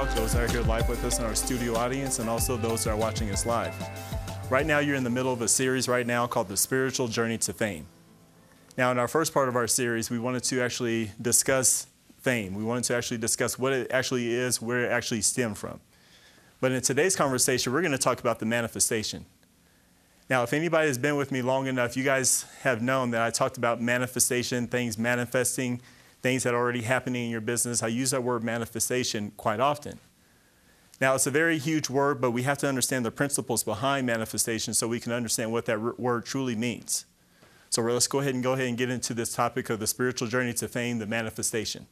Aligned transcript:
Those 0.00 0.32
that 0.32 0.42
are 0.42 0.52
here 0.52 0.62
live 0.62 0.88
with 0.88 1.04
us 1.04 1.18
in 1.18 1.26
our 1.26 1.34
studio 1.34 1.76
audience, 1.76 2.20
and 2.20 2.28
also 2.28 2.56
those 2.56 2.84
that 2.84 2.90
are 2.90 2.96
watching 2.96 3.30
us 3.30 3.44
live. 3.44 3.74
Right 4.50 4.64
now, 4.64 4.78
you're 4.78 4.96
in 4.96 5.04
the 5.04 5.10
middle 5.10 5.32
of 5.32 5.42
a 5.42 5.46
series 5.46 5.88
right 5.88 6.06
now 6.06 6.26
called 6.26 6.48
The 6.48 6.56
Spiritual 6.56 7.06
Journey 7.06 7.36
to 7.38 7.52
Fame. 7.52 7.86
Now, 8.78 8.90
in 8.90 8.98
our 8.98 9.06
first 9.06 9.34
part 9.34 9.48
of 9.48 9.56
our 9.56 9.66
series, 9.66 10.08
we 10.08 10.18
wanted 10.18 10.42
to 10.44 10.62
actually 10.62 11.10
discuss 11.20 11.86
fame. 12.18 12.54
We 12.54 12.64
wanted 12.64 12.84
to 12.84 12.96
actually 12.96 13.18
discuss 13.18 13.58
what 13.58 13.72
it 13.74 13.90
actually 13.92 14.32
is, 14.32 14.60
where 14.60 14.86
it 14.86 14.90
actually 14.90 15.20
stemmed 15.20 15.58
from. 15.58 15.80
But 16.60 16.72
in 16.72 16.80
today's 16.80 17.14
conversation, 17.14 17.72
we're 17.72 17.82
going 17.82 17.92
to 17.92 17.98
talk 17.98 18.20
about 18.20 18.38
the 18.38 18.46
manifestation. 18.46 19.26
Now, 20.28 20.42
if 20.42 20.52
anybody 20.54 20.88
has 20.88 20.98
been 20.98 21.16
with 21.16 21.30
me 21.30 21.42
long 21.42 21.66
enough, 21.66 21.96
you 21.96 22.04
guys 22.04 22.46
have 22.62 22.80
known 22.80 23.10
that 23.10 23.22
I 23.22 23.30
talked 23.30 23.58
about 23.58 23.82
manifestation, 23.82 24.66
things 24.66 24.98
manifesting, 24.98 25.82
things 26.22 26.42
that 26.42 26.54
are 26.54 26.58
already 26.58 26.82
happening 26.82 27.24
in 27.24 27.30
your 27.30 27.40
business. 27.40 27.82
I 27.82 27.88
use 27.88 28.10
that 28.10 28.22
word 28.22 28.44
manifestation 28.44 29.32
quite 29.36 29.60
often. 29.60 29.98
Now, 31.00 31.14
it's 31.14 31.26
a 31.26 31.30
very 31.30 31.58
huge 31.58 31.88
word, 31.88 32.20
but 32.20 32.32
we 32.32 32.42
have 32.42 32.58
to 32.58 32.68
understand 32.68 33.06
the 33.06 33.10
principles 33.10 33.64
behind 33.64 34.06
manifestation 34.06 34.74
so 34.74 34.86
we 34.86 35.00
can 35.00 35.12
understand 35.12 35.50
what 35.50 35.64
that 35.64 35.98
word 35.98 36.26
truly 36.26 36.54
means. 36.54 37.06
So 37.70 37.82
let's 37.82 38.06
go 38.06 38.18
ahead 38.18 38.34
and 38.34 38.42
go 38.42 38.52
ahead 38.52 38.66
and 38.66 38.76
get 38.76 38.90
into 38.90 39.14
this 39.14 39.32
topic 39.32 39.70
of 39.70 39.80
the 39.80 39.86
spiritual 39.86 40.28
journey 40.28 40.52
to 40.54 40.68
fame, 40.68 40.98
the 40.98 41.06
manifestation. 41.06 41.86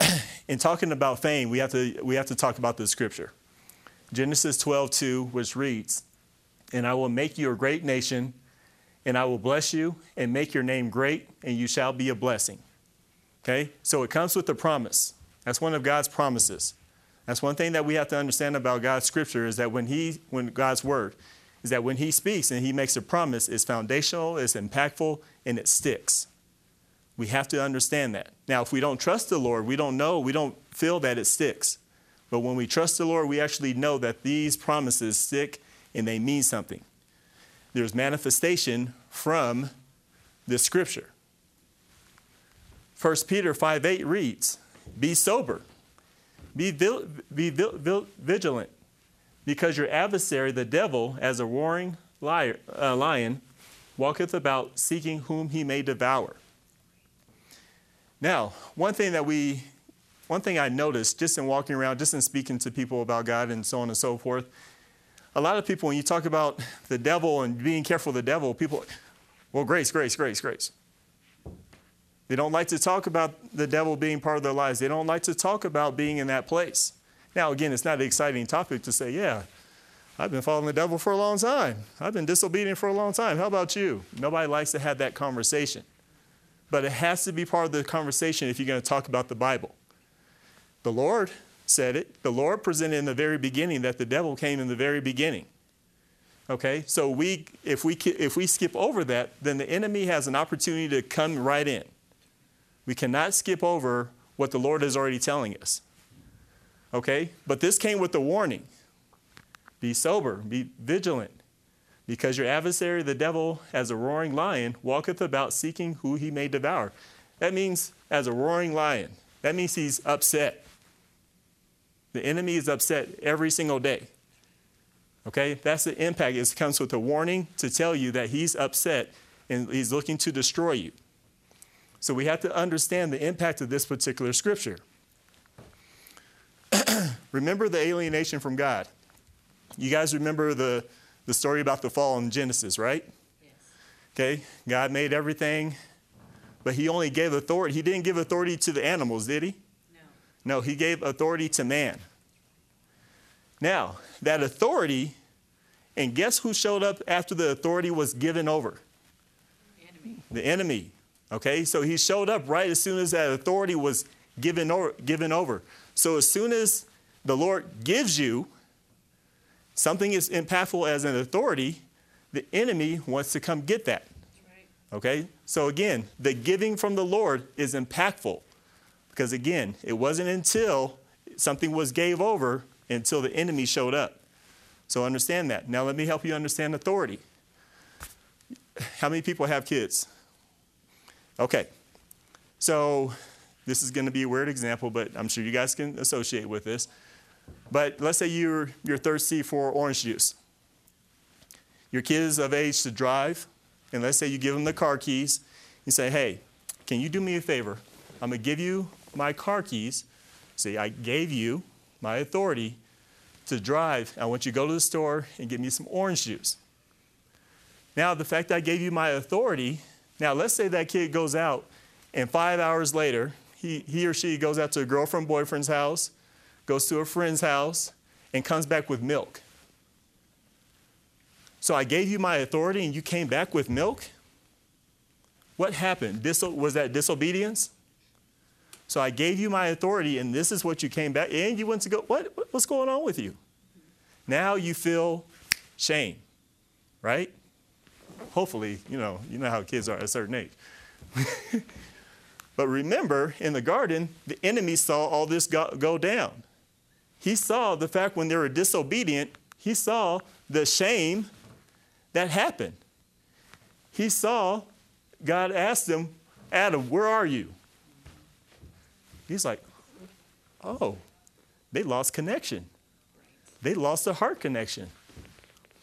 in 0.48 0.58
talking 0.58 0.92
about 0.92 1.20
fame, 1.20 1.48
we 1.48 1.58
have 1.58 1.70
to, 1.70 1.98
we 2.02 2.16
have 2.16 2.26
to 2.26 2.34
talk 2.34 2.58
about 2.58 2.76
the 2.76 2.86
scripture. 2.86 3.32
Genesis 4.12 4.58
12, 4.58 4.90
2, 4.90 5.24
which 5.26 5.56
reads, 5.56 6.02
And 6.72 6.86
I 6.86 6.92
will 6.94 7.08
make 7.08 7.38
you 7.38 7.50
a 7.52 7.54
great 7.54 7.84
nation, 7.84 8.34
and 9.06 9.16
I 9.16 9.24
will 9.24 9.38
bless 9.38 9.72
you 9.72 9.94
and 10.16 10.32
make 10.32 10.52
your 10.52 10.62
name 10.62 10.90
great, 10.90 11.28
and 11.42 11.56
you 11.56 11.66
shall 11.66 11.92
be 11.92 12.10
a 12.10 12.14
blessing. 12.14 12.58
Okay? 13.44 13.70
So 13.82 14.02
it 14.02 14.10
comes 14.10 14.34
with 14.34 14.48
a 14.48 14.54
promise. 14.54 15.14
That's 15.44 15.60
one 15.60 15.74
of 15.74 15.82
God's 15.82 16.08
promises. 16.08 16.74
That's 17.26 17.42
one 17.42 17.54
thing 17.54 17.72
that 17.72 17.84
we 17.84 17.94
have 17.94 18.08
to 18.08 18.16
understand 18.16 18.56
about 18.56 18.82
God's 18.82 19.06
scripture 19.06 19.46
is 19.46 19.56
that 19.56 19.72
when 19.72 19.86
he 19.86 20.20
when 20.30 20.46
God's 20.48 20.82
word 20.82 21.14
is 21.62 21.70
that 21.70 21.82
when 21.82 21.96
he 21.96 22.10
speaks 22.10 22.50
and 22.50 22.64
he 22.64 22.72
makes 22.72 22.96
a 22.96 23.02
promise, 23.02 23.48
it's 23.48 23.64
foundational, 23.64 24.36
it's 24.36 24.54
impactful, 24.54 25.20
and 25.46 25.58
it 25.58 25.66
sticks. 25.66 26.26
We 27.16 27.28
have 27.28 27.48
to 27.48 27.62
understand 27.62 28.14
that. 28.14 28.30
Now, 28.46 28.60
if 28.60 28.72
we 28.72 28.80
don't 28.80 29.00
trust 29.00 29.30
the 29.30 29.38
Lord, 29.38 29.66
we 29.66 29.76
don't 29.76 29.96
know, 29.96 30.20
we 30.20 30.32
don't 30.32 30.56
feel 30.74 31.00
that 31.00 31.16
it 31.16 31.24
sticks. 31.26 31.78
But 32.30 32.40
when 32.40 32.56
we 32.56 32.66
trust 32.66 32.98
the 32.98 33.06
Lord, 33.06 33.28
we 33.28 33.40
actually 33.40 33.72
know 33.72 33.96
that 33.98 34.22
these 34.22 34.56
promises 34.56 35.16
stick 35.16 35.62
and 35.94 36.06
they 36.06 36.18
mean 36.18 36.42
something. 36.42 36.84
There's 37.72 37.94
manifestation 37.94 38.92
from 39.08 39.70
the 40.46 40.58
scripture. 40.58 41.13
1 43.04 43.16
Peter 43.26 43.52
5 43.52 43.84
8 43.84 44.06
reads, 44.06 44.56
Be 44.98 45.12
sober, 45.12 45.60
be, 46.56 46.70
vil- 46.70 47.06
be 47.34 47.50
vil- 47.50 47.76
vil- 47.76 48.06
vigilant, 48.18 48.70
because 49.44 49.76
your 49.76 49.90
adversary, 49.90 50.50
the 50.52 50.64
devil, 50.64 51.18
as 51.20 51.38
a 51.38 51.44
roaring 51.44 51.98
liar, 52.22 52.60
uh, 52.80 52.96
lion, 52.96 53.42
walketh 53.98 54.32
about 54.32 54.78
seeking 54.78 55.18
whom 55.18 55.50
he 55.50 55.62
may 55.62 55.82
devour. 55.82 56.36
Now, 58.22 58.54
one 58.74 58.94
thing 58.94 59.12
that 59.12 59.26
we, 59.26 59.64
one 60.26 60.40
thing 60.40 60.58
I 60.58 60.70
noticed 60.70 61.18
just 61.18 61.36
in 61.36 61.44
walking 61.44 61.76
around, 61.76 61.98
just 61.98 62.14
in 62.14 62.22
speaking 62.22 62.56
to 62.60 62.70
people 62.70 63.02
about 63.02 63.26
God 63.26 63.50
and 63.50 63.66
so 63.66 63.80
on 63.80 63.90
and 63.90 63.96
so 63.98 64.16
forth, 64.16 64.46
a 65.34 65.42
lot 65.42 65.58
of 65.58 65.66
people, 65.66 65.88
when 65.88 65.98
you 65.98 66.02
talk 66.02 66.24
about 66.24 66.58
the 66.88 66.96
devil 66.96 67.42
and 67.42 67.62
being 67.62 67.84
careful 67.84 68.12
of 68.12 68.14
the 68.14 68.22
devil, 68.22 68.54
people, 68.54 68.82
well, 69.52 69.64
grace, 69.64 69.92
grace, 69.92 70.16
grace, 70.16 70.40
grace. 70.40 70.72
They 72.28 72.36
don't 72.36 72.52
like 72.52 72.68
to 72.68 72.78
talk 72.78 73.06
about 73.06 73.34
the 73.54 73.66
devil 73.66 73.96
being 73.96 74.20
part 74.20 74.38
of 74.38 74.42
their 74.42 74.52
lives. 74.52 74.78
They 74.78 74.88
don't 74.88 75.06
like 75.06 75.22
to 75.24 75.34
talk 75.34 75.64
about 75.64 75.96
being 75.96 76.18
in 76.18 76.26
that 76.28 76.46
place. 76.46 76.94
Now, 77.36 77.52
again, 77.52 77.72
it's 77.72 77.84
not 77.84 78.00
an 78.00 78.06
exciting 78.06 78.46
topic 78.46 78.82
to 78.82 78.92
say, 78.92 79.10
yeah, 79.10 79.42
I've 80.18 80.30
been 80.30 80.42
following 80.42 80.66
the 80.66 80.72
devil 80.72 80.96
for 80.96 81.12
a 81.12 81.16
long 81.16 81.38
time. 81.38 81.78
I've 82.00 82.14
been 82.14 82.24
disobedient 82.24 82.78
for 82.78 82.88
a 82.88 82.92
long 82.92 83.12
time. 83.12 83.36
How 83.36 83.46
about 83.46 83.74
you? 83.74 84.04
Nobody 84.18 84.46
likes 84.46 84.70
to 84.72 84.78
have 84.78 84.98
that 84.98 85.14
conversation. 85.14 85.82
But 86.70 86.84
it 86.84 86.92
has 86.92 87.24
to 87.24 87.32
be 87.32 87.44
part 87.44 87.66
of 87.66 87.72
the 87.72 87.84
conversation 87.84 88.48
if 88.48 88.58
you're 88.58 88.66
going 88.66 88.80
to 88.80 88.86
talk 88.86 89.08
about 89.08 89.28
the 89.28 89.34
Bible. 89.34 89.74
The 90.82 90.92
Lord 90.92 91.30
said 91.66 91.96
it. 91.96 92.22
The 92.22 92.30
Lord 92.30 92.62
presented 92.62 92.96
in 92.96 93.04
the 93.04 93.14
very 93.14 93.38
beginning 93.38 93.82
that 93.82 93.98
the 93.98 94.06
devil 94.06 94.36
came 94.36 94.60
in 94.60 94.68
the 94.68 94.76
very 94.76 95.00
beginning. 95.00 95.46
Okay, 96.48 96.84
so 96.86 97.08
we, 97.08 97.46
if, 97.64 97.84
we, 97.84 97.94
if 97.94 98.36
we 98.36 98.46
skip 98.46 98.76
over 98.76 99.02
that, 99.04 99.32
then 99.40 99.56
the 99.56 99.68
enemy 99.68 100.04
has 100.04 100.28
an 100.28 100.36
opportunity 100.36 100.88
to 100.90 101.00
come 101.00 101.38
right 101.38 101.66
in. 101.66 101.84
We 102.86 102.94
cannot 102.94 103.34
skip 103.34 103.62
over 103.62 104.10
what 104.36 104.50
the 104.50 104.58
Lord 104.58 104.82
is 104.82 104.96
already 104.96 105.18
telling 105.18 105.56
us. 105.56 105.80
Okay? 106.92 107.30
But 107.46 107.60
this 107.60 107.78
came 107.78 107.98
with 107.98 108.12
the 108.12 108.20
warning 108.20 108.64
be 109.80 109.92
sober, 109.92 110.36
be 110.36 110.70
vigilant, 110.78 111.42
because 112.06 112.38
your 112.38 112.46
adversary, 112.46 113.02
the 113.02 113.14
devil, 113.14 113.60
as 113.72 113.90
a 113.90 113.96
roaring 113.96 114.34
lion, 114.34 114.76
walketh 114.82 115.20
about 115.20 115.52
seeking 115.52 115.94
who 115.96 116.14
he 116.14 116.30
may 116.30 116.48
devour. 116.48 116.92
That 117.38 117.52
means 117.52 117.92
as 118.10 118.26
a 118.26 118.32
roaring 118.32 118.72
lion. 118.72 119.10
That 119.42 119.54
means 119.54 119.74
he's 119.74 120.00
upset. 120.06 120.64
The 122.14 122.24
enemy 122.24 122.56
is 122.56 122.68
upset 122.68 123.08
every 123.22 123.50
single 123.50 123.78
day. 123.78 124.06
Okay? 125.26 125.54
That's 125.54 125.84
the 125.84 126.02
impact. 126.02 126.36
It 126.36 126.54
comes 126.56 126.80
with 126.80 126.92
a 126.94 126.98
warning 126.98 127.48
to 127.58 127.68
tell 127.68 127.94
you 127.94 128.10
that 128.12 128.30
he's 128.30 128.56
upset 128.56 129.12
and 129.50 129.68
he's 129.70 129.92
looking 129.92 130.16
to 130.18 130.32
destroy 130.32 130.72
you. 130.72 130.92
So 132.04 132.12
we 132.12 132.26
have 132.26 132.40
to 132.40 132.54
understand 132.54 133.14
the 133.14 133.26
impact 133.26 133.62
of 133.62 133.70
this 133.70 133.86
particular 133.86 134.34
scripture. 134.34 134.76
remember 137.32 137.66
the 137.70 137.78
alienation 137.78 138.40
from 138.40 138.56
God. 138.56 138.88
You 139.78 139.90
guys 139.90 140.12
remember 140.12 140.52
the, 140.52 140.84
the 141.24 141.32
story 141.32 141.62
about 141.62 141.80
the 141.80 141.88
fall 141.88 142.18
in 142.18 142.28
Genesis, 142.28 142.78
right? 142.78 143.02
Yes. 143.42 143.52
Okay, 144.14 144.42
God 144.68 144.92
made 144.92 145.14
everything, 145.14 145.76
but 146.62 146.74
He 146.74 146.90
only 146.90 147.08
gave 147.08 147.32
authority. 147.32 147.72
He 147.72 147.80
didn't 147.80 148.04
give 148.04 148.18
authority 148.18 148.58
to 148.58 148.72
the 148.72 148.84
animals, 148.84 149.26
did 149.26 149.42
He? 149.42 149.54
No. 149.94 150.56
No, 150.56 150.60
He 150.60 150.76
gave 150.76 151.02
authority 151.02 151.48
to 151.48 151.64
man. 151.64 152.00
Now, 153.62 153.96
that 154.20 154.42
authority, 154.42 155.14
and 155.96 156.14
guess 156.14 156.40
who 156.40 156.52
showed 156.52 156.82
up 156.82 157.00
after 157.08 157.34
the 157.34 157.48
authority 157.48 157.90
was 157.90 158.12
given 158.12 158.46
over? 158.46 158.78
The 159.78 159.88
enemy. 159.88 160.22
The 160.30 160.44
enemy. 160.44 160.90
Okay, 161.34 161.64
so 161.64 161.82
he 161.82 161.96
showed 161.96 162.30
up 162.30 162.48
right 162.48 162.70
as 162.70 162.80
soon 162.80 163.00
as 163.00 163.10
that 163.10 163.32
authority 163.32 163.74
was 163.74 164.04
given 164.40 164.70
over, 164.70 164.92
given 165.04 165.32
over. 165.32 165.62
So 165.96 166.16
as 166.16 166.30
soon 166.30 166.52
as 166.52 166.86
the 167.24 167.36
Lord 167.36 167.82
gives 167.82 168.20
you 168.20 168.46
something 169.74 170.14
as 170.14 170.28
impactful 170.28 170.88
as 170.88 171.02
an 171.02 171.16
authority, 171.16 171.82
the 172.32 172.44
enemy 172.52 173.00
wants 173.04 173.32
to 173.32 173.40
come 173.40 173.62
get 173.62 173.84
that. 173.86 174.06
Okay, 174.92 175.26
so 175.44 175.66
again, 175.66 176.06
the 176.20 176.34
giving 176.34 176.76
from 176.76 176.94
the 176.94 177.04
Lord 177.04 177.48
is 177.56 177.74
impactful 177.74 178.40
because 179.10 179.32
again, 179.32 179.74
it 179.82 179.94
wasn't 179.94 180.28
until 180.28 181.00
something 181.36 181.72
was 181.72 181.90
gave 181.90 182.20
over 182.20 182.62
until 182.88 183.20
the 183.20 183.34
enemy 183.34 183.66
showed 183.66 183.92
up. 183.92 184.20
So 184.86 185.04
understand 185.04 185.50
that. 185.50 185.68
Now 185.68 185.82
let 185.82 185.96
me 185.96 186.06
help 186.06 186.24
you 186.24 186.32
understand 186.32 186.76
authority. 186.76 187.18
How 188.98 189.08
many 189.08 189.20
people 189.20 189.46
have 189.46 189.66
kids? 189.66 190.06
Okay, 191.38 191.66
so 192.60 193.12
this 193.66 193.82
is 193.82 193.90
going 193.90 194.04
to 194.04 194.12
be 194.12 194.22
a 194.22 194.28
weird 194.28 194.48
example, 194.48 194.88
but 194.88 195.10
I'm 195.16 195.26
sure 195.26 195.42
you 195.42 195.50
guys 195.50 195.74
can 195.74 195.98
associate 195.98 196.46
with 196.46 196.62
this. 196.62 196.86
But 197.72 198.00
let's 198.00 198.18
say 198.18 198.28
you're, 198.28 198.70
you're 198.84 198.98
thirsty 198.98 199.42
for 199.42 199.70
orange 199.72 200.04
juice. 200.04 200.36
Your 201.90 202.02
kid 202.02 202.22
is 202.22 202.38
of 202.38 202.54
age 202.54 202.82
to 202.84 202.90
drive, 202.92 203.46
and 203.92 204.00
let's 204.02 204.16
say 204.16 204.28
you 204.28 204.38
give 204.38 204.54
them 204.54 204.62
the 204.62 204.72
car 204.72 204.96
keys. 204.96 205.40
You 205.84 205.92
say, 205.92 206.08
hey, 206.08 206.38
can 206.86 207.00
you 207.00 207.08
do 207.08 207.20
me 207.20 207.34
a 207.36 207.40
favor? 207.40 207.78
I'm 208.22 208.30
going 208.30 208.40
to 208.40 208.44
give 208.44 208.60
you 208.60 208.88
my 209.14 209.32
car 209.32 209.62
keys. 209.62 210.04
See, 210.54 210.76
I 210.76 210.88
gave 210.88 211.32
you 211.32 211.62
my 212.00 212.18
authority 212.18 212.76
to 213.46 213.58
drive. 213.58 214.16
I 214.20 214.26
want 214.26 214.46
you 214.46 214.52
to 214.52 214.54
go 214.56 214.68
to 214.68 214.72
the 214.72 214.80
store 214.80 215.26
and 215.38 215.48
get 215.48 215.58
me 215.58 215.70
some 215.70 215.86
orange 215.90 216.24
juice. 216.24 216.58
Now, 217.96 218.14
the 218.14 218.24
fact 218.24 218.48
that 218.48 218.56
I 218.56 218.60
gave 218.60 218.80
you 218.80 218.90
my 218.90 219.10
authority 219.10 219.80
now, 220.20 220.32
let's 220.32 220.54
say 220.54 220.68
that 220.68 220.88
kid 220.88 221.12
goes 221.12 221.34
out, 221.34 221.64
and 222.12 222.30
five 222.30 222.60
hours 222.60 222.94
later, 222.94 223.32
he, 223.56 223.80
he 223.80 224.06
or 224.06 224.14
she 224.14 224.38
goes 224.38 224.58
out 224.58 224.72
to 224.72 224.80
a 224.80 224.84
girlfriend, 224.84 225.26
boyfriend's 225.26 225.68
house, 225.68 226.10
goes 226.66 226.86
to 226.86 226.98
a 226.98 227.04
friend's 227.04 227.40
house, 227.40 227.92
and 228.32 228.44
comes 228.44 228.66
back 228.66 228.88
with 228.88 229.02
milk. 229.02 229.40
So 231.60 231.74
I 231.74 231.84
gave 231.84 232.08
you 232.08 232.18
my 232.18 232.36
authority, 232.36 232.84
and 232.84 232.94
you 232.94 233.02
came 233.02 233.26
back 233.26 233.54
with 233.54 233.68
milk? 233.68 234.04
What 235.56 235.74
happened? 235.74 236.22
Diso- 236.22 236.54
was 236.54 236.74
that 236.74 236.92
disobedience? 236.92 237.70
So 238.86 239.00
I 239.00 239.10
gave 239.10 239.40
you 239.40 239.50
my 239.50 239.68
authority, 239.68 240.18
and 240.18 240.34
this 240.34 240.52
is 240.52 240.64
what 240.64 240.82
you 240.82 240.88
came 240.88 241.12
back, 241.12 241.30
and 241.32 241.58
you 241.58 241.66
went 241.66 241.82
to 241.82 241.88
go, 241.88 242.04
what, 242.06 242.32
what's 242.52 242.66
going 242.66 242.88
on 242.88 243.04
with 243.04 243.18
you? 243.18 243.34
Now 244.26 244.54
you 244.54 244.74
feel 244.74 245.24
shame, 245.76 246.16
right? 247.02 247.32
Hopefully, 248.32 248.78
you 248.88 248.98
know, 248.98 249.20
you 249.30 249.38
know 249.38 249.50
how 249.50 249.62
kids 249.62 249.88
are 249.88 249.96
at 249.96 250.02
a 250.02 250.08
certain 250.08 250.34
age. 250.34 250.52
but 252.56 252.66
remember, 252.68 253.34
in 253.40 253.52
the 253.52 253.60
garden, 253.60 254.08
the 254.26 254.38
enemy 254.44 254.76
saw 254.76 255.06
all 255.06 255.26
this 255.26 255.46
go, 255.46 255.74
go 255.78 255.98
down. 255.98 256.42
he 257.18 257.34
saw 257.34 257.74
the 257.74 257.88
fact 257.88 258.16
when 258.16 258.28
they 258.28 258.36
were 258.36 258.48
disobedient, 258.48 259.30
he 259.58 259.74
saw 259.74 260.18
the 260.48 260.66
shame 260.66 261.30
that 262.12 262.30
happened. 262.30 262.76
He 263.90 264.08
saw 264.08 264.62
God 265.24 265.52
asked 265.52 265.88
him, 265.88 266.14
Adam, 266.52 266.88
where 266.90 267.06
are 267.06 267.26
you? 267.26 267.52
He's 269.26 269.44
like, 269.44 269.62
oh, 270.62 270.98
they 271.72 271.82
lost 271.82 272.12
connection. 272.12 272.66
They 273.62 273.74
lost 273.74 274.04
the 274.04 274.14
heart 274.14 274.40
connection. 274.40 274.90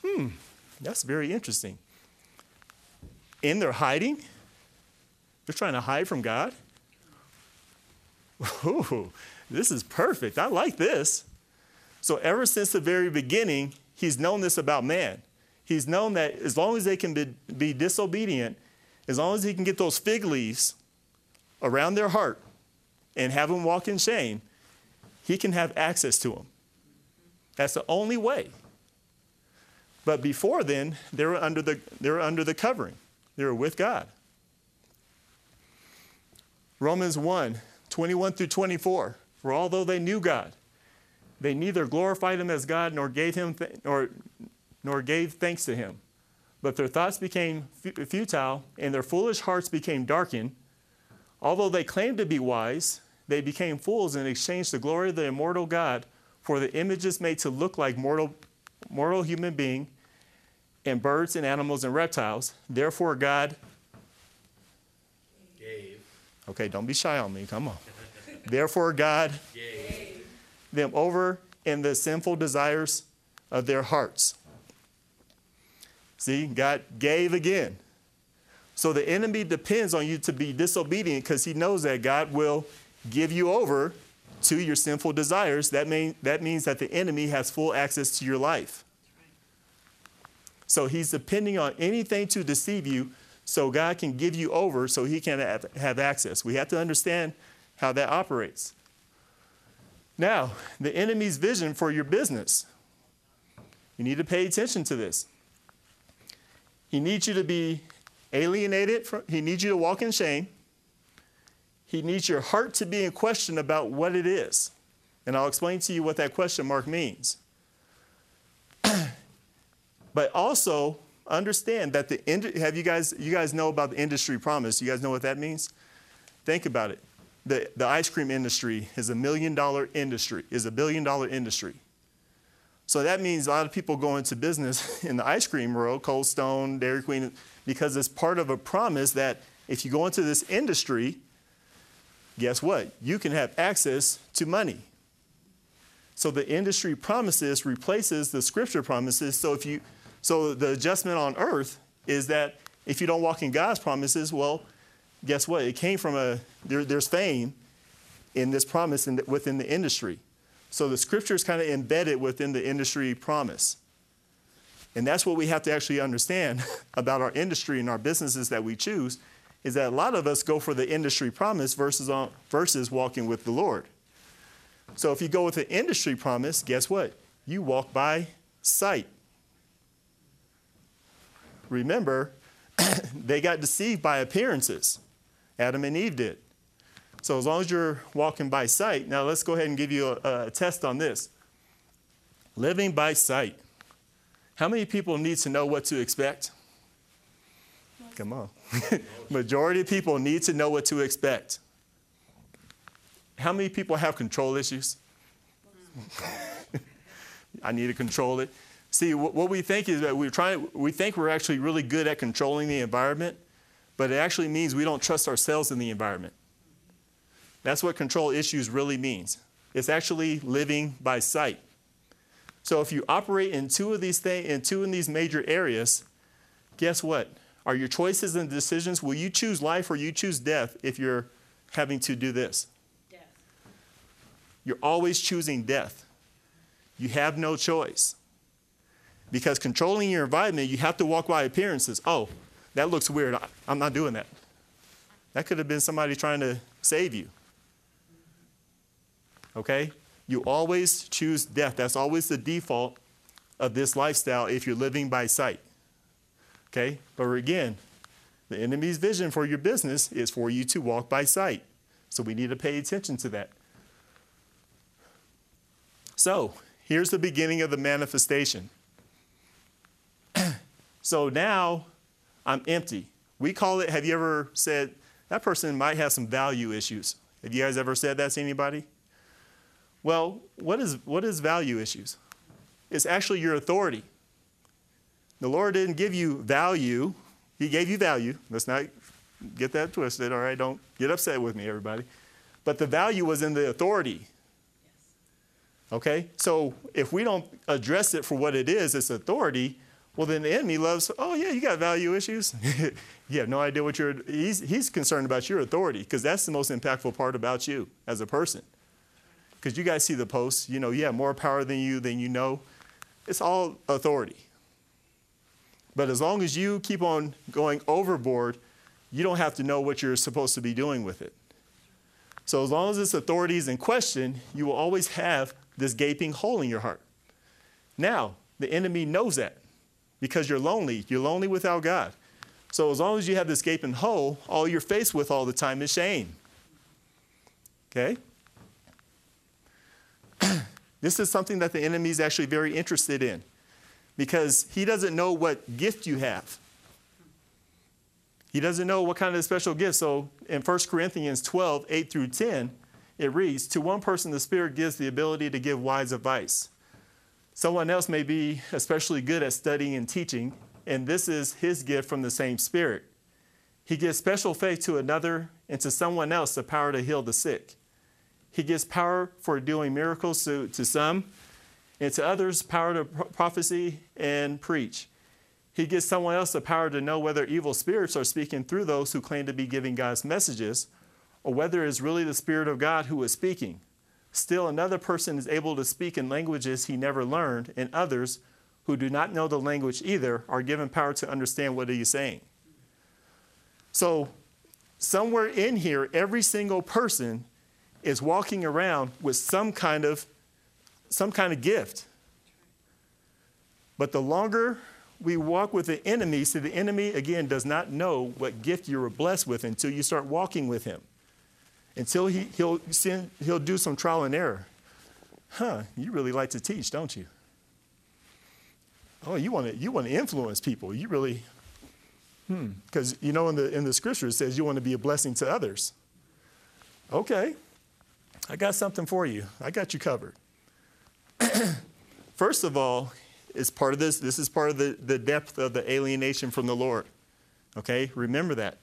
Hmm, 0.06 0.28
that's 0.80 1.04
very 1.04 1.34
interesting. 1.34 1.78
In 3.42 3.60
their 3.60 3.72
hiding, 3.72 4.22
they're 5.46 5.54
trying 5.54 5.74
to 5.74 5.82
hide 5.82 6.08
from 6.08 6.22
God. 6.22 6.54
Ooh, 8.66 9.12
this 9.50 9.72
is 9.72 9.84
perfect. 9.84 10.38
I 10.38 10.48
like 10.48 10.78
this. 10.78 11.24
So, 12.02 12.18
ever 12.18 12.46
since 12.46 12.72
the 12.72 12.80
very 12.80 13.10
beginning, 13.10 13.74
he's 13.96 14.20
known 14.20 14.42
this 14.42 14.58
about 14.58 14.84
man. 14.84 15.22
He's 15.64 15.88
known 15.88 16.14
that 16.14 16.34
as 16.40 16.58
long 16.58 16.76
as 16.76 16.84
they 16.84 16.98
can 16.98 17.14
be, 17.14 17.34
be 17.58 17.74
disobedient, 17.74 18.58
as 19.08 19.18
long 19.18 19.36
as 19.36 19.44
he 19.44 19.54
can 19.54 19.64
get 19.64 19.78
those 19.78 19.98
fig 19.98 20.26
leaves 20.26 20.76
around 21.62 21.96
their 21.96 22.10
heart 22.10 22.40
and 23.16 23.32
have 23.32 23.50
them 23.50 23.64
walk 23.64 23.88
in 23.88 23.98
shame, 23.98 24.42
he 25.24 25.38
can 25.38 25.52
have 25.52 25.72
access 25.78 26.18
to 26.20 26.30
them. 26.32 26.46
That's 27.56 27.74
the 27.74 27.86
only 27.88 28.18
way. 28.18 28.50
But 30.04 30.22
before 30.22 30.64
then, 30.64 30.98
they 31.14 31.26
were 31.26 31.36
under 31.36 31.62
the, 31.62 31.80
they 32.00 32.10
were 32.10 32.20
under 32.20 32.44
the 32.44 32.54
covering, 32.54 32.96
were 33.44 33.56
with 33.56 33.78
God. 33.78 34.08
Romans 36.80 37.18
1 37.18 37.62
21 37.90 38.34
through 38.34 38.48
24. 38.48 39.18
For 39.38 39.54
although 39.54 39.84
they 39.84 40.00
knew 40.00 40.20
God, 40.20 40.56
they 41.40 41.54
neither 41.54 41.86
glorified 41.86 42.40
him 42.40 42.50
as 42.50 42.66
God 42.66 42.94
nor 42.94 43.10
gave 43.10 43.36
him 43.36 43.54
th- 43.54 43.78
nor, 43.84 44.10
nor 44.84 45.02
gave 45.02 45.34
thanks 45.34 45.66
to 45.66 45.76
him. 45.76 46.00
But 46.62 46.76
their 46.76 46.88
thoughts 46.88 47.18
became 47.18 47.68
futile 47.74 48.64
and 48.78 48.94
their 48.94 49.04
foolish 49.04 49.42
hearts 49.42 49.68
became 49.68 50.06
darkened. 50.06 50.56
Although 51.42 51.70
they 51.70 51.84
claimed 51.84 52.20
to 52.20 52.26
be 52.26 52.40
wise, 52.40 53.02
they 53.28 53.42
became 53.42 53.78
fools 53.78 54.16
and 54.16 54.28
exchanged 54.28 54.72
the 54.72 54.80
glory 54.80 55.10
of 55.10 55.16
the 55.16 55.26
immortal 55.26 55.66
God 55.66 56.06
for 56.44 56.60
the 56.60 56.72
images 56.74 57.20
made 57.20 57.40
to 57.40 57.50
look 57.50 57.78
like 57.78 57.98
mortal, 57.98 58.36
mortal 58.90 59.24
human 59.24 59.56
being 59.56 59.88
and 60.86 61.02
birds 61.02 61.36
and 61.36 61.46
animals 61.46 61.84
and 61.84 61.94
reptiles. 61.94 62.54
Therefore, 62.70 63.16
God 63.16 63.56
gave. 65.60 66.00
Okay, 66.50 66.68
don't 66.68 66.86
be 66.86 66.94
shy 66.94 67.18
on 67.18 67.34
me. 67.34 67.46
Come 67.46 67.68
on. 67.68 67.78
Therefore, 68.46 68.94
God 68.94 69.32
gave 69.54 70.26
them 70.74 70.92
over 70.94 71.40
in 71.66 71.82
the 71.82 71.94
sinful 71.96 72.38
desires 72.38 73.04
of 73.52 73.66
their 73.66 73.84
hearts. 73.84 74.36
See, 76.18 76.48
God 76.48 76.84
gave 77.00 77.34
again. 77.34 77.78
So 78.76 78.94
the 78.94 79.08
enemy 79.08 79.44
depends 79.44 79.94
on 79.94 80.08
you 80.08 80.18
to 80.20 80.34
be 80.34 80.54
disobedient 80.54 81.24
because 81.24 81.46
he 81.46 81.54
knows 81.54 81.84
that 81.84 82.02
God 82.02 82.32
will 82.32 82.66
give 83.10 83.32
you 83.32 83.52
over 83.52 83.94
to 84.44 84.60
your 84.60 84.76
sinful 84.76 85.14
desires. 85.14 85.70
That, 85.70 85.88
mean, 85.88 86.16
that 86.24 86.42
means 86.42 86.66
that 86.66 86.80
the 86.80 86.92
enemy 86.92 87.28
has 87.28 87.52
full 87.52 87.74
access 87.74 88.18
to 88.20 88.26
your 88.26 88.38
life. 88.38 88.84
So 90.72 90.88
he's 90.88 91.12
depending 91.12 91.60
on 91.60 91.74
anything 91.78 92.30
to 92.30 92.46
deceive 92.46 92.88
you 92.88 93.12
so 93.44 93.72
God 93.72 93.98
can 93.98 94.16
give 94.16 94.34
you 94.34 94.52
over 94.52 94.88
so 94.88 95.04
he 95.04 95.20
can 95.20 95.40
have, 95.40 95.66
have 95.76 96.00
access. 96.00 96.46
We 96.46 96.56
have 96.56 96.70
to 96.70 96.80
understand 96.80 97.34
how 97.76 97.92
that 97.92 98.08
operates. 98.08 98.74
Now, 100.18 100.52
the 100.80 100.96
enemy's 100.96 101.36
vision 101.36 101.74
for 101.74 101.92
your 101.92 102.06
business. 102.06 102.68
You 103.98 104.06
need 104.06 104.18
to 104.20 104.24
pay 104.24 104.46
attention 104.46 104.86
to 104.86 104.96
this. 104.96 105.26
He 106.88 107.02
needs 107.02 107.28
you 107.28 107.34
to 107.34 107.44
be 107.44 107.82
alienated, 108.32 109.06
from, 109.06 109.24
he 109.28 109.42
needs 109.42 109.64
you 109.64 109.72
to 109.72 109.78
walk 109.78 110.02
in 110.02 110.12
shame. 110.12 110.48
He 111.86 112.02
needs 112.02 112.30
your 112.30 112.40
heart 112.40 112.74
to 112.76 112.86
be 112.86 113.04
in 113.04 113.12
question 113.12 113.58
about 113.58 113.92
what 113.92 114.16
it 114.16 114.26
is. 114.26 114.72
And 115.26 115.36
I'll 115.36 115.50
explain 115.50 115.80
to 115.80 115.92
you 115.92 116.02
what 116.02 116.16
that 116.16 116.34
question 116.34 116.66
mark 116.66 116.88
means. 116.88 117.36
but 120.14 120.32
also 120.34 121.00
understand 121.28 121.94
that 121.94 122.10
the 122.10 122.22
have 122.60 122.76
you 122.76 122.84
guys 122.84 123.14
you 123.18 123.32
guys 123.32 123.54
know 123.54 123.70
about 123.70 123.92
the 123.92 123.98
industry 123.98 124.40
promise? 124.40 124.82
You 124.82 124.88
guys 124.88 125.02
know 125.02 125.10
what 125.10 125.22
that 125.22 125.38
means? 125.38 125.72
Think 126.46 126.66
about 126.66 126.92
it. 126.92 127.00
The, 127.46 127.70
the 127.76 127.88
ice 127.88 128.10
cream 128.10 128.30
industry 128.30 128.90
is 128.96 129.10
a 129.10 129.16
million 129.16 129.56
dollar 129.56 129.90
industry, 129.94 130.44
is 130.52 130.66
a 130.66 130.72
billion 130.72 131.04
dollar 131.04 131.28
industry. 131.28 131.74
So 132.86 133.04
that 133.04 133.22
means 133.22 133.48
a 133.48 133.52
lot 133.52 133.66
of 133.66 133.72
people 133.72 133.96
go 133.96 134.18
into 134.18 134.36
business 134.36 135.04
in 135.04 135.18
the 135.18 135.26
ice 135.26 135.48
cream 135.48 135.74
world, 135.74 136.04
Cold 136.04 136.26
Stone, 136.26 136.80
Dairy 136.80 137.02
Queen, 137.02 137.32
because 137.66 137.96
it's 137.96 138.08
part 138.08 138.38
of 138.38 138.50
a 138.50 138.58
promise 138.58 139.12
that 139.14 139.42
if 139.68 139.86
you 139.86 139.92
go 139.92 140.06
into 140.06 140.22
this 140.22 140.44
industry, 140.50 141.18
guess 142.38 142.62
what? 142.62 142.92
You 143.02 143.18
can 143.18 143.32
have 143.32 143.54
access 143.58 144.20
to 144.34 144.46
money. 144.46 144.82
So 146.16 146.30
the 146.30 146.48
industry 146.48 146.96
promises 146.96 147.66
replaces 147.66 148.32
the 148.32 148.42
scripture 148.42 148.84
promises. 148.84 149.40
So 149.40 149.54
if 149.54 149.66
you 149.66 149.82
so 150.22 150.54
the 150.54 150.72
adjustment 150.72 151.18
on 151.18 151.36
earth 151.38 151.80
is 152.08 152.28
that 152.28 152.56
if 152.86 153.02
you 153.02 153.08
don't 153.08 153.22
walk 153.22 153.42
in 153.42 153.52
God's 153.52 153.80
promises, 153.80 154.32
well, 154.32 154.64
guess 155.26 155.48
what? 155.48 155.64
It 155.64 155.76
came 155.76 155.98
from 155.98 156.16
a, 156.16 156.40
there, 156.66 156.84
there's 156.84 157.08
fame 157.08 157.54
in 158.34 158.52
this 158.52 158.66
promise 158.66 159.08
in 159.08 159.18
the, 159.18 159.24
within 159.28 159.58
the 159.58 159.70
industry. 159.70 160.20
So 160.70 160.88
the 160.88 160.98
scripture 160.98 161.36
is 161.36 161.44
kind 161.44 161.62
of 161.62 161.68
embedded 161.68 162.20
within 162.20 162.54
the 162.54 162.68
industry 162.68 163.14
promise. 163.14 163.78
And 164.96 165.06
that's 165.06 165.26
what 165.26 165.38
we 165.38 165.48
have 165.48 165.62
to 165.64 165.72
actually 165.72 166.00
understand 166.00 166.64
about 166.94 167.22
our 167.22 167.32
industry 167.32 167.80
and 167.80 167.90
our 167.90 167.98
businesses 167.98 168.50
that 168.50 168.64
we 168.64 168.76
choose 168.76 169.20
is 169.64 169.76
that 169.76 169.88
a 169.88 169.96
lot 169.96 170.16
of 170.16 170.26
us 170.26 170.42
go 170.42 170.60
for 170.60 170.74
the 170.74 170.90
industry 170.90 171.30
promise 171.30 171.76
versus, 171.76 172.10
on, 172.10 172.32
versus 172.50 172.90
walking 172.90 173.28
with 173.28 173.44
the 173.44 173.52
Lord. 173.52 173.86
So 174.96 175.12
if 175.12 175.22
you 175.22 175.28
go 175.28 175.46
with 175.46 175.56
the 175.56 175.70
industry 175.70 176.16
promise, 176.16 176.64
guess 176.64 176.90
what? 176.90 177.14
You 177.46 177.62
walk 177.62 177.94
by 177.94 178.28
sight 178.62 179.08
remember, 181.72 182.34
they 183.16 183.42
got 183.42 183.60
deceived 183.60 184.02
by 184.02 184.20
appearances. 184.20 185.00
Adam 185.58 185.84
and 185.84 185.98
Eve 185.98 186.16
did. 186.16 186.38
So 187.24 187.38
as 187.38 187.46
long 187.46 187.62
as 187.62 187.72
you're 187.72 188.02
walking 188.14 188.50
by 188.50 188.66
sight, 188.66 189.08
now 189.08 189.24
let's 189.24 189.44
go 189.44 189.54
ahead 189.54 189.68
and 189.68 189.78
give 189.78 189.92
you 189.92 190.18
a, 190.24 190.46
a 190.48 190.52
test 190.52 190.84
on 190.84 190.98
this. 190.98 191.30
Living 192.56 192.92
by 192.92 193.14
sight. 193.14 193.58
How 194.56 194.68
many 194.68 194.86
people 194.86 195.18
need 195.18 195.38
to 195.40 195.50
know 195.50 195.66
what 195.66 195.86
to 195.86 196.00
expect? 196.00 196.52
Come 198.16 198.34
on. 198.34 198.50
Majority 199.30 199.82
of 199.82 199.88
people 199.88 200.20
need 200.20 200.44
to 200.44 200.54
know 200.54 200.70
what 200.70 200.86
to 200.86 201.00
expect. 201.00 201.60
How 203.40 203.54
many 203.54 203.70
people 203.70 203.96
have 203.96 204.16
control 204.16 204.56
issues? 204.56 204.98
I 207.64 207.72
need 207.72 207.88
to 207.88 207.94
control 207.94 208.40
it. 208.40 208.50
See, 208.92 209.14
what 209.14 209.50
we 209.50 209.62
think 209.62 209.88
is 209.88 210.02
that 210.02 210.18
we're 210.18 210.30
trying, 210.30 210.68
we 210.74 210.92
think 210.92 211.16
we're 211.16 211.30
actually 211.30 211.60
really 211.60 211.82
good 211.82 212.08
at 212.08 212.18
controlling 212.18 212.68
the 212.68 212.82
environment, 212.82 213.38
but 213.96 214.12
it 214.12 214.16
actually 214.16 214.50
means 214.50 214.76
we 214.76 214.84
don't 214.84 215.02
trust 215.02 215.30
ourselves 215.30 215.72
in 215.72 215.80
the 215.80 215.90
environment. 215.90 216.34
That's 217.64 217.84
what 217.84 217.96
control 217.96 218.32
issues 218.32 218.70
really 218.70 218.98
means. 218.98 219.38
It's 219.74 219.88
actually 219.88 220.42
living 220.42 220.98
by 221.00 221.20
sight. 221.20 221.62
So 222.64 222.82
if 222.82 222.92
you 222.92 223.06
operate 223.08 223.54
in 223.54 223.70
two 223.70 223.94
of 223.94 224.02
these 224.02 224.20
things, 224.20 224.48
in 224.48 224.62
two 224.62 224.84
of 224.84 224.92
these 224.92 225.08
major 225.08 225.44
areas, 225.48 226.04
guess 226.76 227.02
what? 227.02 227.32
Are 227.66 227.76
your 227.76 227.88
choices 227.88 228.36
and 228.36 228.50
decisions, 228.50 229.02
will 229.02 229.14
you 229.14 229.30
choose 229.30 229.62
life 229.62 229.90
or 229.90 229.96
you 229.96 230.12
choose 230.12 230.40
death 230.40 230.76
if 230.84 231.00
you're 231.00 231.28
having 231.72 232.00
to 232.02 232.16
do 232.16 232.34
this? 232.34 232.68
Death. 233.10 233.22
You're 234.66 234.80
always 234.84 235.22
choosing 235.22 235.64
death. 235.64 236.06
You 236.98 237.08
have 237.10 237.38
no 237.38 237.56
choice. 237.56 238.16
Because 239.32 239.60
controlling 239.60 240.10
your 240.10 240.26
environment, 240.26 240.70
you 240.70 240.78
have 240.78 240.98
to 240.98 241.06
walk 241.06 241.28
by 241.28 241.44
appearances. 241.44 242.02
Oh, 242.06 242.28
that 242.74 242.90
looks 242.90 243.10
weird. 243.10 243.38
I'm 243.68 243.80
not 243.80 243.94
doing 243.94 244.14
that. 244.14 244.28
That 245.34 245.46
could 245.46 245.58
have 245.58 245.68
been 245.68 245.80
somebody 245.80 246.16
trying 246.16 246.42
to 246.42 246.60
save 246.82 247.14
you. 247.14 247.30
Okay? 249.56 249.92
You 250.28 250.42
always 250.42 251.08
choose 251.10 251.46
death. 251.46 251.76
That's 251.78 251.96
always 251.96 252.28
the 252.28 252.38
default 252.38 252.98
of 253.60 253.74
this 253.74 253.96
lifestyle 253.96 254.48
if 254.48 254.66
you're 254.66 254.76
living 254.76 255.10
by 255.10 255.28
sight. 255.28 255.60
Okay? 256.70 257.00
But 257.16 257.30
again, 257.32 257.78
the 258.50 258.60
enemy's 258.60 258.98
vision 258.98 259.32
for 259.32 259.46
your 259.46 259.58
business 259.58 260.12
is 260.12 260.30
for 260.30 260.50
you 260.50 260.64
to 260.66 260.82
walk 260.82 261.10
by 261.10 261.24
sight. 261.24 261.64
So 262.10 262.24
we 262.24 262.34
need 262.34 262.50
to 262.50 262.56
pay 262.56 262.78
attention 262.78 263.16
to 263.18 263.30
that. 263.30 263.50
So, 266.18 266.54
here's 266.84 267.10
the 267.10 267.18
beginning 267.18 267.62
of 267.62 267.72
the 267.72 267.78
manifestation. 267.78 268.70
So 271.12 271.28
now 271.28 271.88
I'm 272.46 272.64
empty. 272.70 273.06
We 273.38 273.52
call 273.52 273.82
it, 273.82 273.90
have 273.90 274.06
you 274.06 274.14
ever 274.14 274.50
said, 274.54 274.92
that 275.28 275.44
person 275.44 275.78
might 275.78 275.98
have 275.98 276.14
some 276.14 276.26
value 276.26 276.72
issues? 276.72 277.18
Have 277.44 277.54
you 277.54 277.62
guys 277.62 277.76
ever 277.76 277.96
said 277.96 278.16
that 278.16 278.32
to 278.32 278.40
anybody? 278.40 278.86
Well, 280.04 280.40
what 280.56 280.80
is, 280.80 281.00
what 281.04 281.26
is 281.26 281.42
value 281.42 281.80
issues? 281.80 282.16
It's 282.90 283.06
actually 283.06 283.42
your 283.42 283.56
authority. 283.56 284.04
The 285.42 285.50
Lord 285.50 285.74
didn't 285.74 285.98
give 285.98 286.14
you 286.14 286.38
value, 286.44 287.14
He 287.60 287.68
gave 287.68 287.90
you 287.90 287.98
value. 287.98 288.38
Let's 288.50 288.70
not 288.70 288.86
get 289.58 289.74
that 289.74 289.92
twisted, 289.92 290.32
all 290.32 290.40
right? 290.40 290.58
Don't 290.58 290.80
get 290.98 291.12
upset 291.12 291.42
with 291.42 291.58
me, 291.58 291.68
everybody. 291.68 292.06
But 292.64 292.78
the 292.78 292.88
value 292.88 293.26
was 293.26 293.42
in 293.42 293.54
the 293.54 293.68
authority. 293.70 294.28
Okay? 295.92 296.28
So 296.38 296.74
if 296.94 297.12
we 297.12 297.26
don't 297.26 297.44
address 297.68 298.14
it 298.14 298.24
for 298.24 298.36
what 298.36 298.56
it 298.56 298.70
is, 298.70 298.96
it's 298.96 299.10
authority, 299.10 299.78
well, 300.16 300.28
then 300.28 300.42
the 300.42 300.54
enemy 300.54 300.78
loves, 300.78 301.10
oh, 301.18 301.36
yeah, 301.36 301.52
you 301.52 301.62
got 301.62 301.80
value 301.80 302.16
issues. 302.16 302.54
you 303.30 303.40
have 303.40 303.48
no 303.48 303.62
idea 303.62 303.82
what 303.84 303.98
you're, 303.98 304.16
he's, 304.28 304.60
he's 304.60 304.90
concerned 304.90 305.26
about 305.26 305.50
your 305.50 305.60
authority 305.60 306.00
because 306.00 306.22
that's 306.22 306.46
the 306.46 306.52
most 306.52 306.70
impactful 306.70 307.16
part 307.16 307.36
about 307.36 307.68
you 307.68 307.88
as 308.08 308.20
a 308.20 308.28
person. 308.28 308.62
Because 309.56 309.78
you 309.78 309.84
guys 309.84 310.04
see 310.04 310.14
the 310.14 310.26
posts, 310.26 310.70
you 310.70 310.80
know, 310.80 310.90
you 310.92 311.06
have 311.06 311.16
more 311.16 311.34
power 311.34 311.64
than 311.64 311.80
you, 311.80 312.00
than 312.00 312.20
you 312.20 312.28
know. 312.28 312.60
It's 313.26 313.40
all 313.40 313.78
authority. 313.88 314.36
But 315.96 316.10
as 316.10 316.20
long 316.20 316.42
as 316.42 316.58
you 316.58 316.82
keep 316.82 317.02
on 317.02 317.36
going 317.50 317.82
overboard, 317.88 318.58
you 319.12 319.24
don't 319.24 319.38
have 319.38 319.56
to 319.56 319.64
know 319.64 319.80
what 319.80 320.02
you're 320.02 320.16
supposed 320.16 320.56
to 320.56 320.62
be 320.62 320.74
doing 320.74 321.04
with 321.04 321.22
it. 321.22 321.34
So 322.46 322.64
as 322.64 322.72
long 322.72 322.90
as 322.90 322.98
this 322.98 323.14
authority 323.14 323.56
is 323.56 323.68
in 323.68 323.78
question, 323.78 324.42
you 324.54 324.66
will 324.66 324.74
always 324.74 325.10
have 325.10 325.54
this 325.78 325.94
gaping 325.94 326.34
hole 326.34 326.62
in 326.62 326.70
your 326.70 326.82
heart. 326.82 327.00
Now, 327.98 328.36
the 328.60 328.72
enemy 328.72 329.06
knows 329.06 329.36
that 329.38 329.61
because 330.22 330.48
you're 330.48 330.60
lonely. 330.60 331.04
You're 331.10 331.20
lonely 331.20 331.50
without 331.50 331.84
God. 331.84 332.14
So 332.72 332.90
as 332.90 333.02
long 333.02 333.18
as 333.18 333.28
you 333.28 333.36
have 333.36 333.48
this 333.48 333.62
gaping 333.62 333.94
hole, 333.94 334.38
all 334.48 334.66
you're 334.66 334.80
faced 334.80 335.14
with 335.14 335.30
all 335.30 335.46
the 335.46 335.52
time 335.52 335.82
is 335.82 335.92
shame. 335.92 336.36
Okay? 337.92 338.16
this 341.02 341.20
is 341.20 341.30
something 341.30 341.60
that 341.60 341.74
the 341.74 341.82
enemy 341.82 342.10
is 342.10 342.22
actually 342.22 342.46
very 342.46 342.78
interested 342.78 343.22
in 343.22 343.44
because 344.16 344.68
he 344.74 344.86
doesn't 344.86 345.14
know 345.14 345.34
what 345.34 345.76
gift 345.76 346.08
you 346.08 346.20
have. 346.20 346.58
He 348.54 348.60
doesn't 348.60 348.88
know 348.88 349.02
what 349.02 349.18
kind 349.18 349.36
of 349.36 349.44
special 349.44 349.74
gift. 349.74 349.96
So 349.96 350.30
in 350.48 350.62
1 350.62 350.80
Corinthians 350.90 351.42
12, 351.42 351.86
8 351.90 352.12
through 352.12 352.28
10, 352.28 352.72
it 353.18 353.34
reads 353.34 353.68
To 353.68 353.82
one 353.82 354.02
person, 354.02 354.32
the 354.32 354.40
Spirit 354.40 354.76
gives 354.76 354.98
the 354.98 355.08
ability 355.08 355.50
to 355.50 355.60
give 355.60 355.82
wise 355.82 356.12
advice. 356.12 356.70
Someone 357.62 357.92
else 357.92 358.10
may 358.10 358.24
be 358.24 358.60
especially 358.72 359.22
good 359.22 359.44
at 359.44 359.54
studying 359.54 359.94
and 359.94 360.10
teaching, 360.10 360.52
and 360.88 361.06
this 361.06 361.28
is 361.28 361.54
his 361.54 361.84
gift 361.84 362.10
from 362.10 362.24
the 362.24 362.32
same 362.32 362.58
Spirit. 362.58 363.04
He 363.84 363.98
gives 363.98 364.18
special 364.18 364.56
faith 364.56 364.80
to 364.86 364.98
another 364.98 365.52
and 365.70 365.80
to 365.82 365.92
someone 365.92 366.32
else 366.32 366.56
the 366.56 366.64
power 366.64 366.92
to 366.92 367.04
heal 367.04 367.22
the 367.22 367.34
sick. 367.34 367.76
He 368.50 368.64
gives 368.64 368.84
power 368.84 369.32
for 369.38 369.60
doing 369.60 369.94
miracles 369.94 370.44
to, 370.46 370.70
to 370.70 370.84
some, 370.84 371.26
and 372.00 372.12
to 372.14 372.26
others, 372.26 372.64
power 372.64 372.96
to 372.96 373.06
prophecy 373.06 374.00
and 374.18 374.60
preach. 374.60 375.08
He 375.72 375.86
gives 375.86 376.06
someone 376.06 376.34
else 376.34 376.54
the 376.54 376.62
power 376.62 376.90
to 376.90 377.00
know 377.00 377.20
whether 377.20 377.46
evil 377.46 377.76
spirits 377.76 378.16
are 378.16 378.24
speaking 378.24 378.64
through 378.64 378.86
those 378.86 379.14
who 379.14 379.22
claim 379.22 379.46
to 379.46 379.54
be 379.54 379.68
giving 379.68 379.94
God's 379.94 380.26
messages, 380.26 380.88
or 381.44 381.54
whether 381.54 381.86
it 381.86 381.90
is 381.90 382.02
really 382.02 382.24
the 382.24 382.34
Spirit 382.34 382.68
of 382.68 382.80
God 382.80 383.06
who 383.06 383.22
is 383.22 383.32
speaking. 383.32 383.82
Still, 384.32 384.68
another 384.68 384.98
person 384.98 385.38
is 385.38 385.48
able 385.48 385.76
to 385.76 385.84
speak 385.84 386.18
in 386.18 386.30
languages 386.30 386.86
he 386.86 386.96
never 386.96 387.26
learned, 387.26 387.74
and 387.76 387.94
others 387.94 388.40
who 388.86 388.96
do 388.96 389.10
not 389.10 389.34
know 389.34 389.48
the 389.48 389.60
language 389.60 390.02
either 390.04 390.44
are 390.48 390.62
given 390.62 390.90
power 390.90 391.14
to 391.14 391.30
understand 391.30 391.76
what 391.76 391.90
he 391.90 392.02
is 392.02 392.10
saying. 392.10 392.42
So, 393.92 394.30
somewhere 394.98 395.48
in 395.48 395.78
here, 395.78 396.10
every 396.14 396.42
single 396.42 396.82
person 396.82 397.44
is 398.04 398.22
walking 398.22 398.64
around 398.64 399.12
with 399.22 399.36
some 399.36 399.72
kind 399.72 400.06
of 400.06 400.26
some 401.10 401.32
kind 401.32 401.52
of 401.52 401.60
gift. 401.60 402.06
But 403.98 404.14
the 404.14 404.22
longer 404.22 404.78
we 405.20 405.36
walk 405.36 405.74
with 405.74 405.88
the 405.88 406.06
enemy, 406.08 406.46
so 406.46 406.62
the 406.62 406.74
enemy 406.74 407.10
again 407.10 407.48
does 407.48 407.66
not 407.66 407.92
know 407.92 408.34
what 408.38 408.62
gift 408.62 408.88
you 408.88 409.00
were 409.00 409.10
blessed 409.10 409.46
with 409.46 409.66
until 409.66 409.92
you 409.92 410.04
start 410.04 410.26
walking 410.26 410.70
with 410.70 410.86
him 410.86 411.02
until 411.96 412.28
he, 412.28 412.42
he'll, 412.56 412.80
send, 412.90 413.32
he'll 413.44 413.60
do 413.60 413.78
some 413.78 413.96
trial 413.96 414.24
and 414.24 414.34
error. 414.34 414.66
Huh, 415.50 415.84
you 415.98 416.12
really 416.12 416.32
like 416.32 416.52
to 416.52 416.60
teach, 416.60 416.92
don't 416.92 417.16
you? 417.16 417.26
Oh, 419.28 419.36
you 419.36 419.52
want 419.52 419.68
to 419.68 419.76
you 419.76 419.92
want 419.92 420.08
to 420.08 420.14
influence 420.14 420.60
people. 420.60 420.96
You 420.96 421.08
really, 421.08 421.44
hmm, 422.48 422.70
because 422.88 423.16
you 423.22 423.34
know 423.34 423.50
in 423.50 423.56
the 423.56 423.72
in 423.76 423.84
the 423.84 423.94
scripture 423.94 424.28
it 424.28 424.34
says 424.34 424.58
you 424.58 424.64
want 424.64 424.78
to 424.78 424.82
be 424.82 424.94
a 424.94 424.98
blessing 424.98 425.34
to 425.36 425.50
others. 425.50 425.94
Okay, 427.14 427.54
I 428.50 428.56
got 428.56 428.74
something 428.74 429.06
for 429.06 429.26
you. 429.26 429.46
I 429.60 429.70
got 429.70 429.94
you 429.94 430.00
covered. 430.00 430.34
First 432.36 432.64
of 432.64 432.76
all, 432.76 433.14
it's 433.54 433.70
part 433.70 433.94
of 433.94 434.00
this. 434.00 434.20
This 434.20 434.40
is 434.40 434.50
part 434.50 434.72
of 434.72 434.78
the, 434.78 434.98
the 435.06 435.20
depth 435.20 435.58
of 435.58 435.74
the 435.74 435.90
alienation 435.92 436.50
from 436.50 436.66
the 436.66 436.76
Lord. 436.76 437.06
Okay, 437.78 438.12
remember 438.16 438.56
that. 438.56 438.78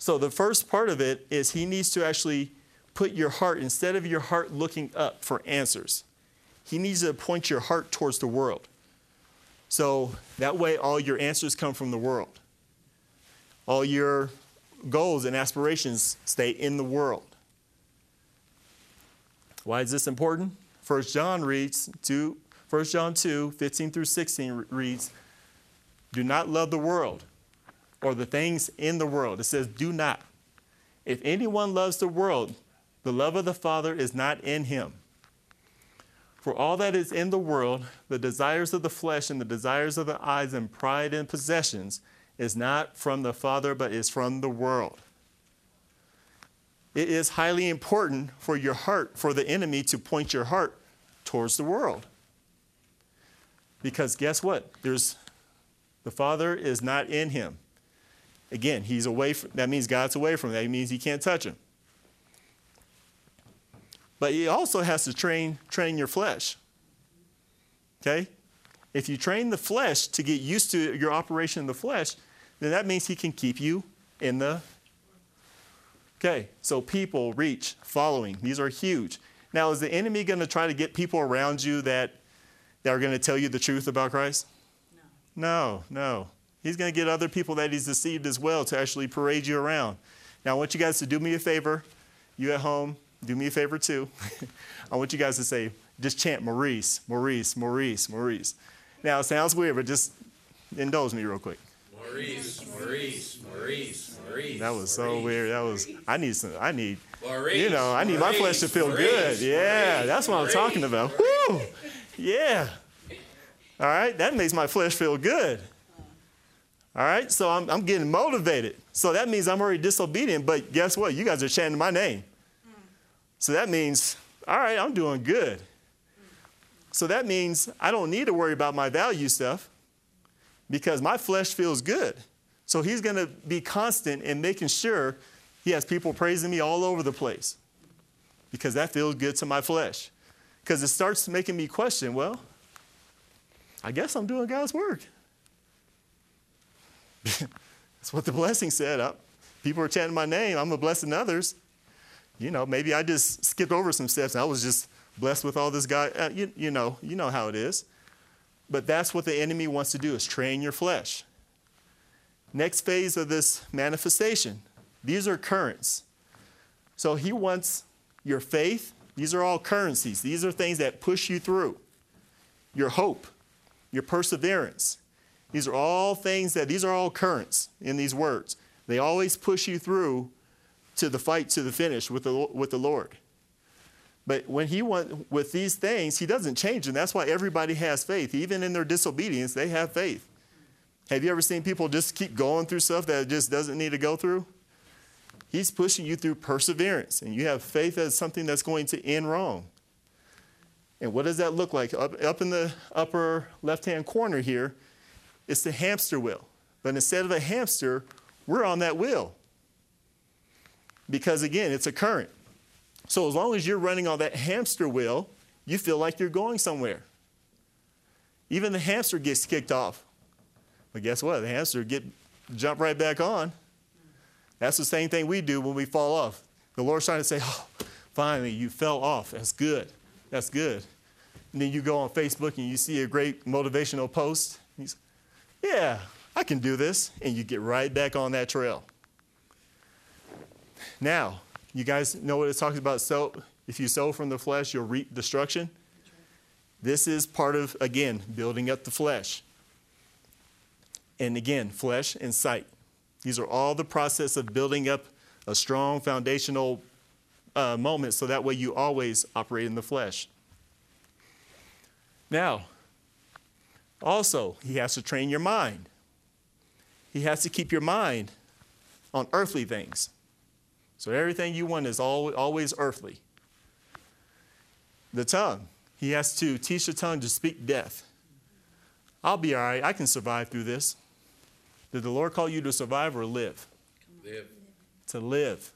So 0.00 0.16
the 0.16 0.30
first 0.30 0.68
part 0.68 0.88
of 0.88 1.00
it 1.00 1.26
is 1.28 1.50
he 1.52 1.66
needs 1.66 1.90
to 1.90 2.04
actually 2.04 2.52
put 2.94 3.12
your 3.12 3.28
heart, 3.28 3.58
instead 3.58 3.94
of 3.94 4.06
your 4.06 4.20
heart 4.20 4.50
looking 4.50 4.90
up 4.96 5.22
for 5.22 5.42
answers, 5.44 6.04
he 6.64 6.78
needs 6.78 7.02
to 7.02 7.12
point 7.12 7.50
your 7.50 7.60
heart 7.60 7.92
towards 7.92 8.18
the 8.18 8.26
world. 8.26 8.66
So 9.68 10.12
that 10.38 10.56
way, 10.56 10.78
all 10.78 10.98
your 10.98 11.20
answers 11.20 11.54
come 11.54 11.74
from 11.74 11.90
the 11.90 11.98
world. 11.98 12.40
All 13.66 13.84
your 13.84 14.30
goals 14.88 15.26
and 15.26 15.36
aspirations 15.36 16.16
stay 16.24 16.50
in 16.50 16.78
the 16.78 16.84
world. 16.84 17.36
Why 19.64 19.82
is 19.82 19.90
this 19.90 20.06
important? 20.06 20.56
1 20.86 21.02
John 21.02 21.44
reads, 21.44 21.90
2, 22.02 22.38
1 22.70 22.84
John 22.84 23.12
2, 23.12 23.50
15 23.52 23.90
through 23.90 24.06
16 24.06 24.64
reads, 24.70 25.10
Do 26.12 26.24
not 26.24 26.48
love 26.48 26.70
the 26.70 26.78
world 26.78 27.24
or 28.02 28.14
the 28.14 28.26
things 28.26 28.70
in 28.78 28.98
the 28.98 29.06
world. 29.06 29.40
It 29.40 29.44
says, 29.44 29.66
do 29.66 29.92
not. 29.92 30.20
If 31.04 31.20
anyone 31.24 31.74
loves 31.74 31.98
the 31.98 32.08
world, 32.08 32.54
the 33.02 33.12
love 33.12 33.36
of 33.36 33.44
the 33.44 33.54
Father 33.54 33.94
is 33.94 34.14
not 34.14 34.40
in 34.42 34.64
him. 34.64 34.94
For 36.36 36.54
all 36.54 36.76
that 36.78 36.96
is 36.96 37.12
in 37.12 37.30
the 37.30 37.38
world, 37.38 37.84
the 38.08 38.18
desires 38.18 38.72
of 38.72 38.82
the 38.82 38.90
flesh 38.90 39.28
and 39.28 39.40
the 39.40 39.44
desires 39.44 39.98
of 39.98 40.06
the 40.06 40.18
eyes 40.26 40.54
and 40.54 40.72
pride 40.72 41.12
and 41.12 41.28
possessions, 41.28 42.00
is 42.38 42.56
not 42.56 42.96
from 42.96 43.22
the 43.22 43.34
Father, 43.34 43.74
but 43.74 43.92
is 43.92 44.08
from 44.08 44.40
the 44.40 44.48
world. 44.48 45.00
It 46.94 47.10
is 47.10 47.30
highly 47.30 47.68
important 47.68 48.30
for 48.38 48.56
your 48.56 48.72
heart, 48.72 49.18
for 49.18 49.34
the 49.34 49.46
enemy 49.46 49.82
to 49.84 49.98
point 49.98 50.32
your 50.32 50.44
heart 50.44 50.80
towards 51.26 51.58
the 51.58 51.64
world. 51.64 52.06
Because 53.82 54.16
guess 54.16 54.42
what? 54.42 54.72
There's 54.82 55.16
the 56.04 56.10
Father 56.10 56.54
is 56.54 56.80
not 56.80 57.08
in 57.08 57.30
him. 57.30 57.58
Again, 58.52 58.82
he's 58.82 59.06
away 59.06 59.32
from, 59.32 59.50
that 59.54 59.68
means 59.68 59.86
God's 59.86 60.16
away 60.16 60.36
from 60.36 60.50
him. 60.50 60.54
That 60.54 60.68
means 60.68 60.90
he 60.90 60.98
can't 60.98 61.22
touch 61.22 61.44
him. 61.44 61.56
But 64.18 64.32
he 64.32 64.48
also 64.48 64.82
has 64.82 65.04
to 65.04 65.14
train, 65.14 65.58
train 65.68 65.96
your 65.96 66.06
flesh. 66.06 66.56
Okay? 68.02 68.28
If 68.92 69.08
you 69.08 69.16
train 69.16 69.50
the 69.50 69.56
flesh 69.56 70.08
to 70.08 70.22
get 70.22 70.40
used 70.40 70.70
to 70.72 70.96
your 70.96 71.12
operation 71.12 71.60
in 71.60 71.66
the 71.66 71.74
flesh, 71.74 72.16
then 72.58 72.70
that 72.70 72.86
means 72.86 73.06
he 73.06 73.16
can 73.16 73.32
keep 73.32 73.60
you 73.60 73.84
in 74.20 74.38
the. 74.38 74.60
Okay, 76.18 76.48
so 76.60 76.82
people, 76.82 77.32
reach, 77.32 77.76
following, 77.82 78.36
these 78.42 78.60
are 78.60 78.68
huge. 78.68 79.18
Now, 79.54 79.70
is 79.70 79.80
the 79.80 79.90
enemy 79.90 80.22
going 80.22 80.40
to 80.40 80.46
try 80.46 80.66
to 80.66 80.74
get 80.74 80.92
people 80.92 81.18
around 81.18 81.64
you 81.64 81.80
that, 81.82 82.16
that 82.82 82.90
are 82.90 82.98
going 82.98 83.12
to 83.12 83.18
tell 83.18 83.38
you 83.38 83.48
the 83.48 83.58
truth 83.58 83.88
about 83.88 84.10
Christ? 84.10 84.46
No. 85.34 85.82
No, 85.88 86.28
no. 86.28 86.28
He's 86.62 86.76
going 86.76 86.92
to 86.92 86.94
get 86.98 87.08
other 87.08 87.28
people 87.28 87.54
that 87.56 87.72
he's 87.72 87.86
deceived 87.86 88.26
as 88.26 88.38
well 88.38 88.64
to 88.66 88.78
actually 88.78 89.06
parade 89.08 89.46
you 89.46 89.58
around. 89.58 89.96
Now, 90.44 90.52
I 90.52 90.54
want 90.54 90.74
you 90.74 90.80
guys 90.80 90.98
to 90.98 91.06
do 91.06 91.18
me 91.18 91.34
a 91.34 91.38
favor. 91.38 91.84
You 92.36 92.52
at 92.52 92.60
home, 92.60 92.96
do 93.24 93.34
me 93.36 93.46
a 93.46 93.50
favor 93.50 93.78
too. 93.78 94.08
I 94.92 94.96
want 94.96 95.12
you 95.12 95.18
guys 95.18 95.36
to 95.36 95.44
say, 95.44 95.70
just 96.00 96.18
chant 96.18 96.42
Maurice, 96.42 97.00
Maurice, 97.08 97.56
Maurice, 97.56 98.08
Maurice. 98.08 98.54
Now, 99.02 99.20
it 99.20 99.24
sounds 99.24 99.54
weird, 99.54 99.76
but 99.76 99.86
just 99.86 100.12
indulge 100.76 101.12
me 101.14 101.22
real 101.24 101.38
quick. 101.38 101.58
Maurice, 101.96 102.64
Maurice, 102.78 103.38
Maurice, 103.52 104.18
Maurice. 104.28 104.60
That 104.60 104.74
was 104.74 104.90
so 104.90 105.04
Maurice, 105.06 105.24
weird. 105.24 105.50
That 105.50 105.60
was, 105.60 105.88
I 106.08 106.16
need 106.16 106.36
some, 106.36 106.52
I 106.58 106.72
need, 106.72 106.98
Maurice, 107.22 107.56
you 107.58 107.70
know, 107.70 107.94
I 107.94 108.04
need 108.04 108.18
my 108.18 108.32
flesh 108.32 108.60
to 108.60 108.68
feel 108.68 108.88
Maurice, 108.88 109.38
good. 109.38 109.40
Yeah, 109.40 109.92
Maurice, 109.92 110.06
that's 110.06 110.28
what 110.28 110.40
I'm 110.40 110.48
talking 110.48 110.84
about. 110.84 111.12
Woo! 111.18 111.60
Yeah. 112.16 112.68
All 113.78 113.86
right, 113.86 114.16
that 114.18 114.34
makes 114.34 114.52
my 114.52 114.66
flesh 114.66 114.94
feel 114.94 115.16
good. 115.16 115.60
All 117.00 117.06
right, 117.06 117.32
so 117.32 117.48
I'm, 117.48 117.70
I'm 117.70 117.80
getting 117.80 118.10
motivated. 118.10 118.76
So 118.92 119.14
that 119.14 119.26
means 119.26 119.48
I'm 119.48 119.58
already 119.62 119.78
disobedient, 119.78 120.44
but 120.44 120.70
guess 120.70 120.98
what? 120.98 121.14
You 121.14 121.24
guys 121.24 121.42
are 121.42 121.48
chanting 121.48 121.78
my 121.78 121.90
name. 121.90 122.22
Mm. 122.68 122.74
So 123.38 123.52
that 123.52 123.70
means, 123.70 124.18
all 124.46 124.58
right, 124.58 124.78
I'm 124.78 124.92
doing 124.92 125.22
good. 125.22 125.62
So 126.92 127.06
that 127.06 127.24
means 127.24 127.70
I 127.80 127.90
don't 127.90 128.10
need 128.10 128.26
to 128.26 128.34
worry 128.34 128.52
about 128.52 128.74
my 128.74 128.90
value 128.90 129.30
stuff 129.30 129.70
because 130.68 131.00
my 131.00 131.16
flesh 131.16 131.54
feels 131.54 131.80
good. 131.80 132.16
So 132.66 132.82
he's 132.82 133.00
going 133.00 133.16
to 133.16 133.28
be 133.48 133.62
constant 133.62 134.22
in 134.22 134.42
making 134.42 134.68
sure 134.68 135.16
he 135.64 135.70
has 135.70 135.86
people 135.86 136.12
praising 136.12 136.50
me 136.50 136.60
all 136.60 136.84
over 136.84 137.02
the 137.02 137.12
place. 137.12 137.56
because 138.50 138.74
that 138.74 138.92
feels 138.92 139.14
good 139.14 139.36
to 139.36 139.46
my 139.46 139.62
flesh. 139.62 140.10
Because 140.62 140.82
it 140.82 140.88
starts 140.88 141.26
making 141.30 141.56
me 141.56 141.66
question 141.66 142.12
well, 142.12 142.38
I 143.82 143.90
guess 143.90 144.16
I'm 144.16 144.26
doing 144.26 144.48
God's 144.48 144.74
work. 144.74 145.00
That's 147.24 148.12
what 148.12 148.24
the 148.24 148.32
blessing 148.32 148.70
said. 148.70 149.00
I, 149.00 149.12
people 149.62 149.82
are 149.82 149.88
chanting 149.88 150.14
my 150.14 150.26
name. 150.26 150.56
I'm 150.56 150.72
a 150.72 150.78
blessing 150.78 151.12
others. 151.12 151.54
You 152.38 152.50
know, 152.50 152.64
maybe 152.64 152.94
I 152.94 153.02
just 153.02 153.44
skipped 153.44 153.72
over 153.72 153.92
some 153.92 154.08
steps 154.08 154.34
and 154.34 154.42
I 154.42 154.44
was 154.44 154.62
just 154.62 154.88
blessed 155.18 155.44
with 155.44 155.56
all 155.56 155.70
this 155.70 155.86
guy. 155.86 156.08
Uh, 156.08 156.30
you, 156.30 156.50
you 156.56 156.70
know, 156.70 156.96
you 157.02 157.16
know 157.16 157.28
how 157.28 157.48
it 157.48 157.54
is. 157.54 157.84
But 158.70 158.86
that's 158.86 159.12
what 159.12 159.24
the 159.24 159.34
enemy 159.34 159.66
wants 159.66 159.90
to 159.92 159.98
do 159.98 160.14
is 160.14 160.24
train 160.24 160.62
your 160.62 160.72
flesh. 160.72 161.24
Next 162.52 162.82
phase 162.82 163.16
of 163.16 163.28
this 163.28 163.64
manifestation. 163.72 164.62
These 165.02 165.28
are 165.28 165.36
currents. 165.36 166.04
So 166.96 167.16
he 167.16 167.32
wants 167.32 167.84
your 168.24 168.40
faith. 168.40 168.92
These 169.16 169.34
are 169.34 169.42
all 169.42 169.58
currencies. 169.58 170.22
These 170.22 170.44
are 170.44 170.52
things 170.52 170.78
that 170.78 171.00
push 171.00 171.28
you 171.28 171.38
through. 171.38 171.78
Your 172.74 172.90
hope, 172.90 173.26
your 173.90 174.02
perseverance. 174.02 174.98
These 175.52 175.66
are 175.66 175.74
all 175.74 176.14
things 176.14 176.54
that, 176.54 176.68
these 176.68 176.84
are 176.84 176.92
all 176.92 177.10
currents 177.10 177.70
in 177.80 177.96
these 177.96 178.14
words. 178.14 178.56
They 178.86 178.98
always 178.98 179.36
push 179.36 179.68
you 179.68 179.78
through 179.78 180.30
to 180.96 181.08
the 181.08 181.18
fight 181.18 181.48
to 181.50 181.62
the 181.62 181.72
finish 181.72 182.10
with 182.10 182.24
the, 182.24 182.48
with 182.52 182.70
the 182.70 182.78
Lord. 182.78 183.16
But 184.26 184.48
when 184.48 184.68
he 184.68 184.82
went 184.82 185.30
with 185.30 185.50
these 185.50 185.74
things, 185.74 186.18
he 186.18 186.26
doesn't 186.26 186.54
change 186.56 186.86
them. 186.86 186.94
That's 186.94 187.14
why 187.14 187.26
everybody 187.26 187.74
has 187.74 188.04
faith. 188.04 188.34
Even 188.34 188.62
in 188.62 188.72
their 188.72 188.84
disobedience, 188.84 189.54
they 189.54 189.68
have 189.68 189.92
faith. 189.92 190.26
Have 191.08 191.24
you 191.24 191.30
ever 191.30 191.42
seen 191.42 191.62
people 191.62 191.88
just 191.88 192.14
keep 192.14 192.36
going 192.36 192.66
through 192.66 192.80
stuff 192.80 193.06
that 193.06 193.26
just 193.26 193.50
doesn't 193.50 193.76
need 193.76 193.90
to 193.90 193.98
go 193.98 194.16
through? 194.16 194.46
He's 195.48 195.70
pushing 195.70 196.06
you 196.06 196.14
through 196.14 196.36
perseverance, 196.36 197.22
and 197.22 197.34
you 197.34 197.46
have 197.46 197.62
faith 197.62 197.98
as 197.98 198.14
something 198.14 198.46
that's 198.46 198.62
going 198.62 198.86
to 198.86 199.04
end 199.04 199.28
wrong. 199.28 199.66
And 201.00 201.12
what 201.12 201.24
does 201.24 201.38
that 201.38 201.54
look 201.54 201.72
like? 201.72 201.92
Up, 201.92 202.22
up 202.22 202.40
in 202.40 202.50
the 202.50 202.72
upper 202.92 203.48
left 203.62 203.86
hand 203.86 204.06
corner 204.06 204.40
here, 204.40 204.76
it's 205.50 205.62
the 205.62 205.72
hamster 205.72 206.20
wheel. 206.20 206.46
But 206.82 206.94
instead 206.94 207.24
of 207.24 207.30
a 207.32 207.40
hamster, 207.40 208.04
we're 208.46 208.64
on 208.64 208.78
that 208.78 208.96
wheel. 208.96 209.34
Because 211.10 211.42
again, 211.42 211.72
it's 211.72 211.88
a 211.88 211.92
current. 211.92 212.30
So 213.08 213.26
as 213.28 213.34
long 213.34 213.56
as 213.56 213.66
you're 213.66 213.78
running 213.78 214.06
on 214.06 214.20
that 214.20 214.36
hamster 214.36 214.88
wheel, 214.88 215.28
you 215.66 215.76
feel 215.76 215.98
like 215.98 216.20
you're 216.20 216.28
going 216.28 216.58
somewhere. 216.58 217.02
Even 218.48 218.72
the 218.72 218.78
hamster 218.78 219.18
gets 219.18 219.44
kicked 219.44 219.72
off. 219.72 220.04
But 220.92 221.02
guess 221.02 221.20
what? 221.20 221.40
The 221.40 221.48
hamster 221.48 221.82
get 221.82 222.04
jump 222.54 222.80
right 222.80 222.96
back 222.96 223.20
on. 223.20 223.52
That's 224.60 224.76
the 224.76 224.84
same 224.84 225.08
thing 225.08 225.26
we 225.26 225.40
do 225.40 225.60
when 225.60 225.74
we 225.74 225.84
fall 225.84 226.14
off. 226.14 226.42
The 226.76 226.82
Lord's 226.82 227.06
trying 227.06 227.18
to 227.20 227.24
say, 227.24 227.40
oh, 227.42 227.66
finally, 228.14 228.50
you 228.50 228.70
fell 228.70 229.02
off. 229.02 229.32
That's 229.32 229.52
good. 229.52 229.88
That's 230.30 230.48
good. 230.48 230.84
And 231.52 231.60
then 231.60 231.72
you 231.72 231.82
go 231.82 231.98
on 231.98 232.10
Facebook 232.10 232.56
and 232.58 232.68
you 232.68 232.76
see 232.76 233.02
a 233.02 233.08
great 233.08 233.44
motivational 233.46 234.10
post. 234.10 234.59
Yeah, 235.62 236.00
I 236.34 236.44
can 236.44 236.58
do 236.58 236.76
this. 236.76 237.10
And 237.22 237.34
you 237.34 237.44
get 237.44 237.60
right 237.60 237.92
back 237.92 238.16
on 238.16 238.32
that 238.32 238.48
trail. 238.48 238.84
Now, 241.00 241.40
you 241.72 241.84
guys 241.84 242.14
know 242.14 242.36
what 242.36 242.48
it 242.48 242.56
talks 242.58 242.78
about? 242.78 243.00
So, 243.00 243.32
if 243.66 243.78
you 243.78 243.88
sow 243.88 244.12
from 244.12 244.28
the 244.28 244.38
flesh, 244.38 244.74
you'll 244.74 244.86
reap 244.86 245.14
destruction. 245.14 245.70
This 246.82 247.06
is 247.06 247.26
part 247.26 247.54
of, 247.54 247.76
again, 247.80 248.22
building 248.34 248.70
up 248.70 248.84
the 248.84 248.90
flesh. 248.90 249.42
And 251.18 251.36
again, 251.36 251.68
flesh 251.68 252.16
and 252.20 252.34
sight. 252.34 252.66
These 253.22 253.38
are 253.38 253.46
all 253.46 253.74
the 253.74 253.84
process 253.84 254.36
of 254.36 254.52
building 254.52 254.88
up 254.88 255.04
a 255.46 255.54
strong 255.54 256.00
foundational 256.00 256.82
uh, 257.54 257.76
moment 257.76 258.14
so 258.14 258.26
that 258.26 258.42
way 258.42 258.54
you 258.54 258.74
always 258.74 259.26
operate 259.36 259.66
in 259.66 259.74
the 259.74 259.82
flesh. 259.82 260.28
Now, 262.30 262.66
also, 264.02 264.56
he 264.62 264.76
has 264.76 264.94
to 264.94 265.02
train 265.02 265.28
your 265.28 265.40
mind. 265.40 265.88
He 267.12 267.22
has 267.22 267.42
to 267.42 267.48
keep 267.48 267.72
your 267.72 267.80
mind 267.80 268.30
on 269.12 269.26
earthly 269.32 269.64
things. 269.64 270.10
So 270.96 271.12
everything 271.12 271.54
you 271.54 271.66
want 271.66 271.86
is 271.86 271.98
always 271.98 272.74
earthly. 272.78 273.18
The 275.12 275.24
tongue, 275.24 275.68
he 275.96 276.12
has 276.12 276.36
to 276.36 276.56
teach 276.56 276.86
the 276.86 276.92
tongue 276.92 277.20
to 277.20 277.28
speak 277.28 277.66
death. 277.66 278.04
I'll 279.24 279.36
be 279.36 279.54
all 279.54 279.62
right. 279.62 279.82
I 279.82 279.92
can 279.92 280.06
survive 280.06 280.48
through 280.48 280.64
this. 280.64 280.96
Did 281.92 282.04
the 282.04 282.10
Lord 282.10 282.32
call 282.32 282.48
you 282.48 282.60
to 282.62 282.72
survive 282.72 283.16
or 283.16 283.26
live? 283.26 283.66
Live. 284.24 284.46
To 285.08 285.18
live. 285.18 285.72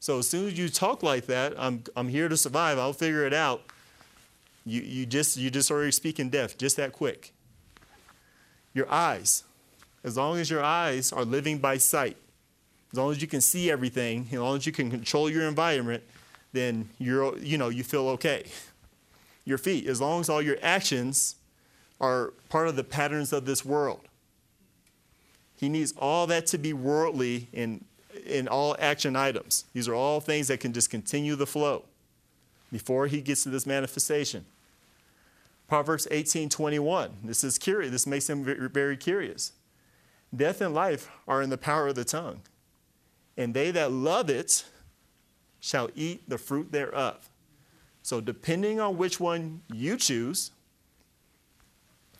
So 0.00 0.18
as 0.18 0.28
soon 0.28 0.48
as 0.48 0.58
you 0.58 0.68
talk 0.68 1.02
like 1.02 1.26
that, 1.26 1.54
I'm, 1.56 1.84
I'm 1.94 2.08
here 2.08 2.28
to 2.28 2.36
survive. 2.36 2.78
I'll 2.78 2.92
figure 2.92 3.24
it 3.24 3.32
out. 3.32 3.62
You, 4.64 4.80
you 4.80 5.06
just 5.06 5.36
you 5.36 5.50
just 5.50 5.70
already 5.70 5.92
speaking 5.92 6.28
death, 6.28 6.58
just 6.58 6.76
that 6.76 6.92
quick. 6.92 7.32
Your 8.74 8.90
eyes. 8.90 9.44
As 10.04 10.16
long 10.16 10.38
as 10.38 10.50
your 10.50 10.62
eyes 10.62 11.12
are 11.12 11.24
living 11.24 11.58
by 11.58 11.78
sight, 11.78 12.16
as 12.92 12.98
long 12.98 13.12
as 13.12 13.22
you 13.22 13.28
can 13.28 13.40
see 13.40 13.70
everything, 13.70 14.26
as 14.32 14.38
long 14.38 14.56
as 14.56 14.66
you 14.66 14.72
can 14.72 14.90
control 14.90 15.30
your 15.30 15.46
environment, 15.46 16.02
then 16.52 16.88
you're 16.98 17.38
you 17.38 17.56
know 17.56 17.68
you 17.68 17.84
feel 17.84 18.08
okay. 18.08 18.44
Your 19.44 19.58
feet, 19.58 19.86
as 19.86 20.00
long 20.00 20.20
as 20.20 20.28
all 20.28 20.42
your 20.42 20.58
actions 20.62 21.36
are 22.02 22.32
part 22.48 22.68
of 22.68 22.76
the 22.76 22.84
patterns 22.84 23.32
of 23.32 23.46
this 23.46 23.64
world. 23.64 24.00
He 25.56 25.68
needs 25.68 25.94
all 25.96 26.26
that 26.26 26.46
to 26.48 26.58
be 26.58 26.72
worldly 26.72 27.48
in, 27.52 27.84
in 28.26 28.48
all 28.48 28.74
action 28.80 29.14
items. 29.14 29.64
These 29.72 29.86
are 29.86 29.94
all 29.94 30.20
things 30.20 30.48
that 30.48 30.58
can 30.58 30.72
just 30.72 30.90
continue 30.90 31.36
the 31.36 31.46
flow 31.46 31.84
before 32.72 33.06
he 33.06 33.20
gets 33.20 33.44
to 33.44 33.50
this 33.50 33.64
manifestation. 33.64 34.44
Proverbs 35.72 36.06
18:21. 36.10 37.12
This 37.24 37.42
is 37.42 37.56
curious. 37.56 37.90
This 37.90 38.06
makes 38.06 38.28
him 38.28 38.44
very 38.44 38.94
curious. 38.94 39.52
Death 40.36 40.60
and 40.60 40.74
life 40.74 41.08
are 41.26 41.40
in 41.40 41.48
the 41.48 41.56
power 41.56 41.88
of 41.88 41.94
the 41.94 42.04
tongue, 42.04 42.42
and 43.38 43.54
they 43.54 43.70
that 43.70 43.90
love 43.90 44.28
it 44.28 44.66
shall 45.60 45.88
eat 45.94 46.28
the 46.28 46.36
fruit 46.36 46.72
thereof. 46.72 47.30
So 48.02 48.20
depending 48.20 48.80
on 48.80 48.98
which 48.98 49.18
one 49.18 49.62
you 49.72 49.96
choose, 49.96 50.50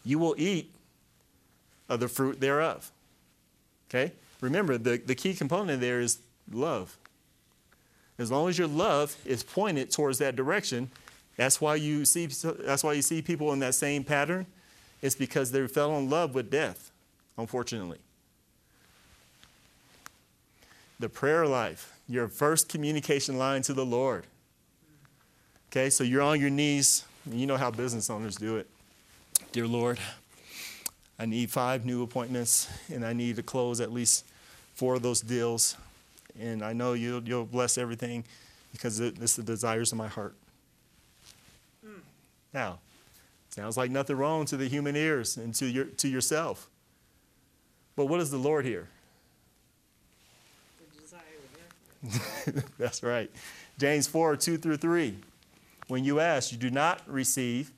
you 0.03 0.19
will 0.19 0.35
eat 0.39 0.75
of 1.91 2.01
the 2.01 2.09
fruit 2.09 2.41
thereof. 2.41 2.91
Okay? 3.91 4.15
Remember, 4.41 4.79
the, 4.79 4.97
the 4.97 5.15
key 5.15 5.35
component 5.35 5.83
there 5.83 6.01
is 6.01 6.21
love. 6.51 6.97
As 8.19 8.31
long 8.31 8.49
as 8.49 8.57
your 8.57 8.67
love 8.67 9.15
is 9.27 9.43
pointed 9.43 9.91
towards 9.91 10.17
that 10.21 10.37
direction, 10.37 10.91
that's 11.37 11.61
why 11.61 11.77
you 11.77 12.05
see, 12.05 12.27
that's 12.27 12.85
why 12.85 12.93
you 12.93 13.03
see 13.03 13.23
people 13.23 13.53
in 13.53 13.59
that 13.61 13.75
same 13.75 14.05
pattern. 14.05 14.47
It's 15.01 15.15
because 15.15 15.51
they 15.51 15.67
fell 15.67 15.97
in 15.99 16.09
love 16.09 16.35
with 16.35 16.51
death, 16.51 16.91
unfortunately. 17.37 17.99
The 21.01 21.09
prayer 21.09 21.47
life, 21.47 21.99
your 22.09 22.29
first 22.29 22.69
communication 22.69 23.37
line 23.39 23.63
to 23.63 23.73
the 23.73 23.85
Lord. 23.85 24.27
Okay, 25.71 25.91
so 25.91 26.05
you're 26.05 26.23
on 26.23 26.41
your 26.41 26.51
knees. 26.51 27.05
You 27.29 27.47
know 27.47 27.57
how 27.57 27.71
business 27.71 28.11
owners 28.11 28.37
do 28.37 28.57
it. 28.57 28.69
Dear 29.53 29.67
Lord, 29.67 29.99
I 31.19 31.27
need 31.27 31.51
five 31.51 31.85
new 31.85 32.03
appointments, 32.03 32.69
and 32.93 33.05
I 33.05 33.13
need 33.13 33.37
to 33.37 33.43
close 33.43 33.81
at 33.81 33.93
least 33.93 34.25
four 34.75 34.95
of 34.95 35.03
those 35.03 35.21
deals. 35.21 35.77
And 36.39 36.63
I 36.63 36.73
know 36.73 36.93
you'll, 36.93 37.23
you'll 37.23 37.45
bless 37.47 37.79
everything 37.79 38.25
because 38.73 39.01
it, 39.01 39.17
this 39.17 39.37
the 39.37 39.43
desires 39.43 39.93
of 39.93 39.99
my 39.99 40.09
heart. 40.09 40.35
Now, 42.53 42.79
sounds 43.49 43.77
like 43.77 43.91
nothing 43.91 44.17
wrong 44.17 44.45
to 44.47 44.57
the 44.57 44.69
human 44.69 44.97
ears 44.97 45.37
and 45.37 45.55
to, 45.57 45.67
your, 45.67 45.85
to 45.85 46.09
yourself. 46.09 46.69
But 47.97 48.07
what 48.07 48.19
does 48.19 48.31
the 48.31 48.39
Lord 48.39 48.65
hear? 48.65 48.89
That's 52.79 53.03
right. 53.03 53.31
James 53.79 54.07
4 54.07 54.37
2 54.37 54.59
through 54.59 54.77
3. 54.79 55.17
When 55.89 56.05
you 56.05 56.21
ask, 56.21 56.53
you 56.53 56.59
do 56.59 56.71
not 56.71 57.01
receive 57.07 57.73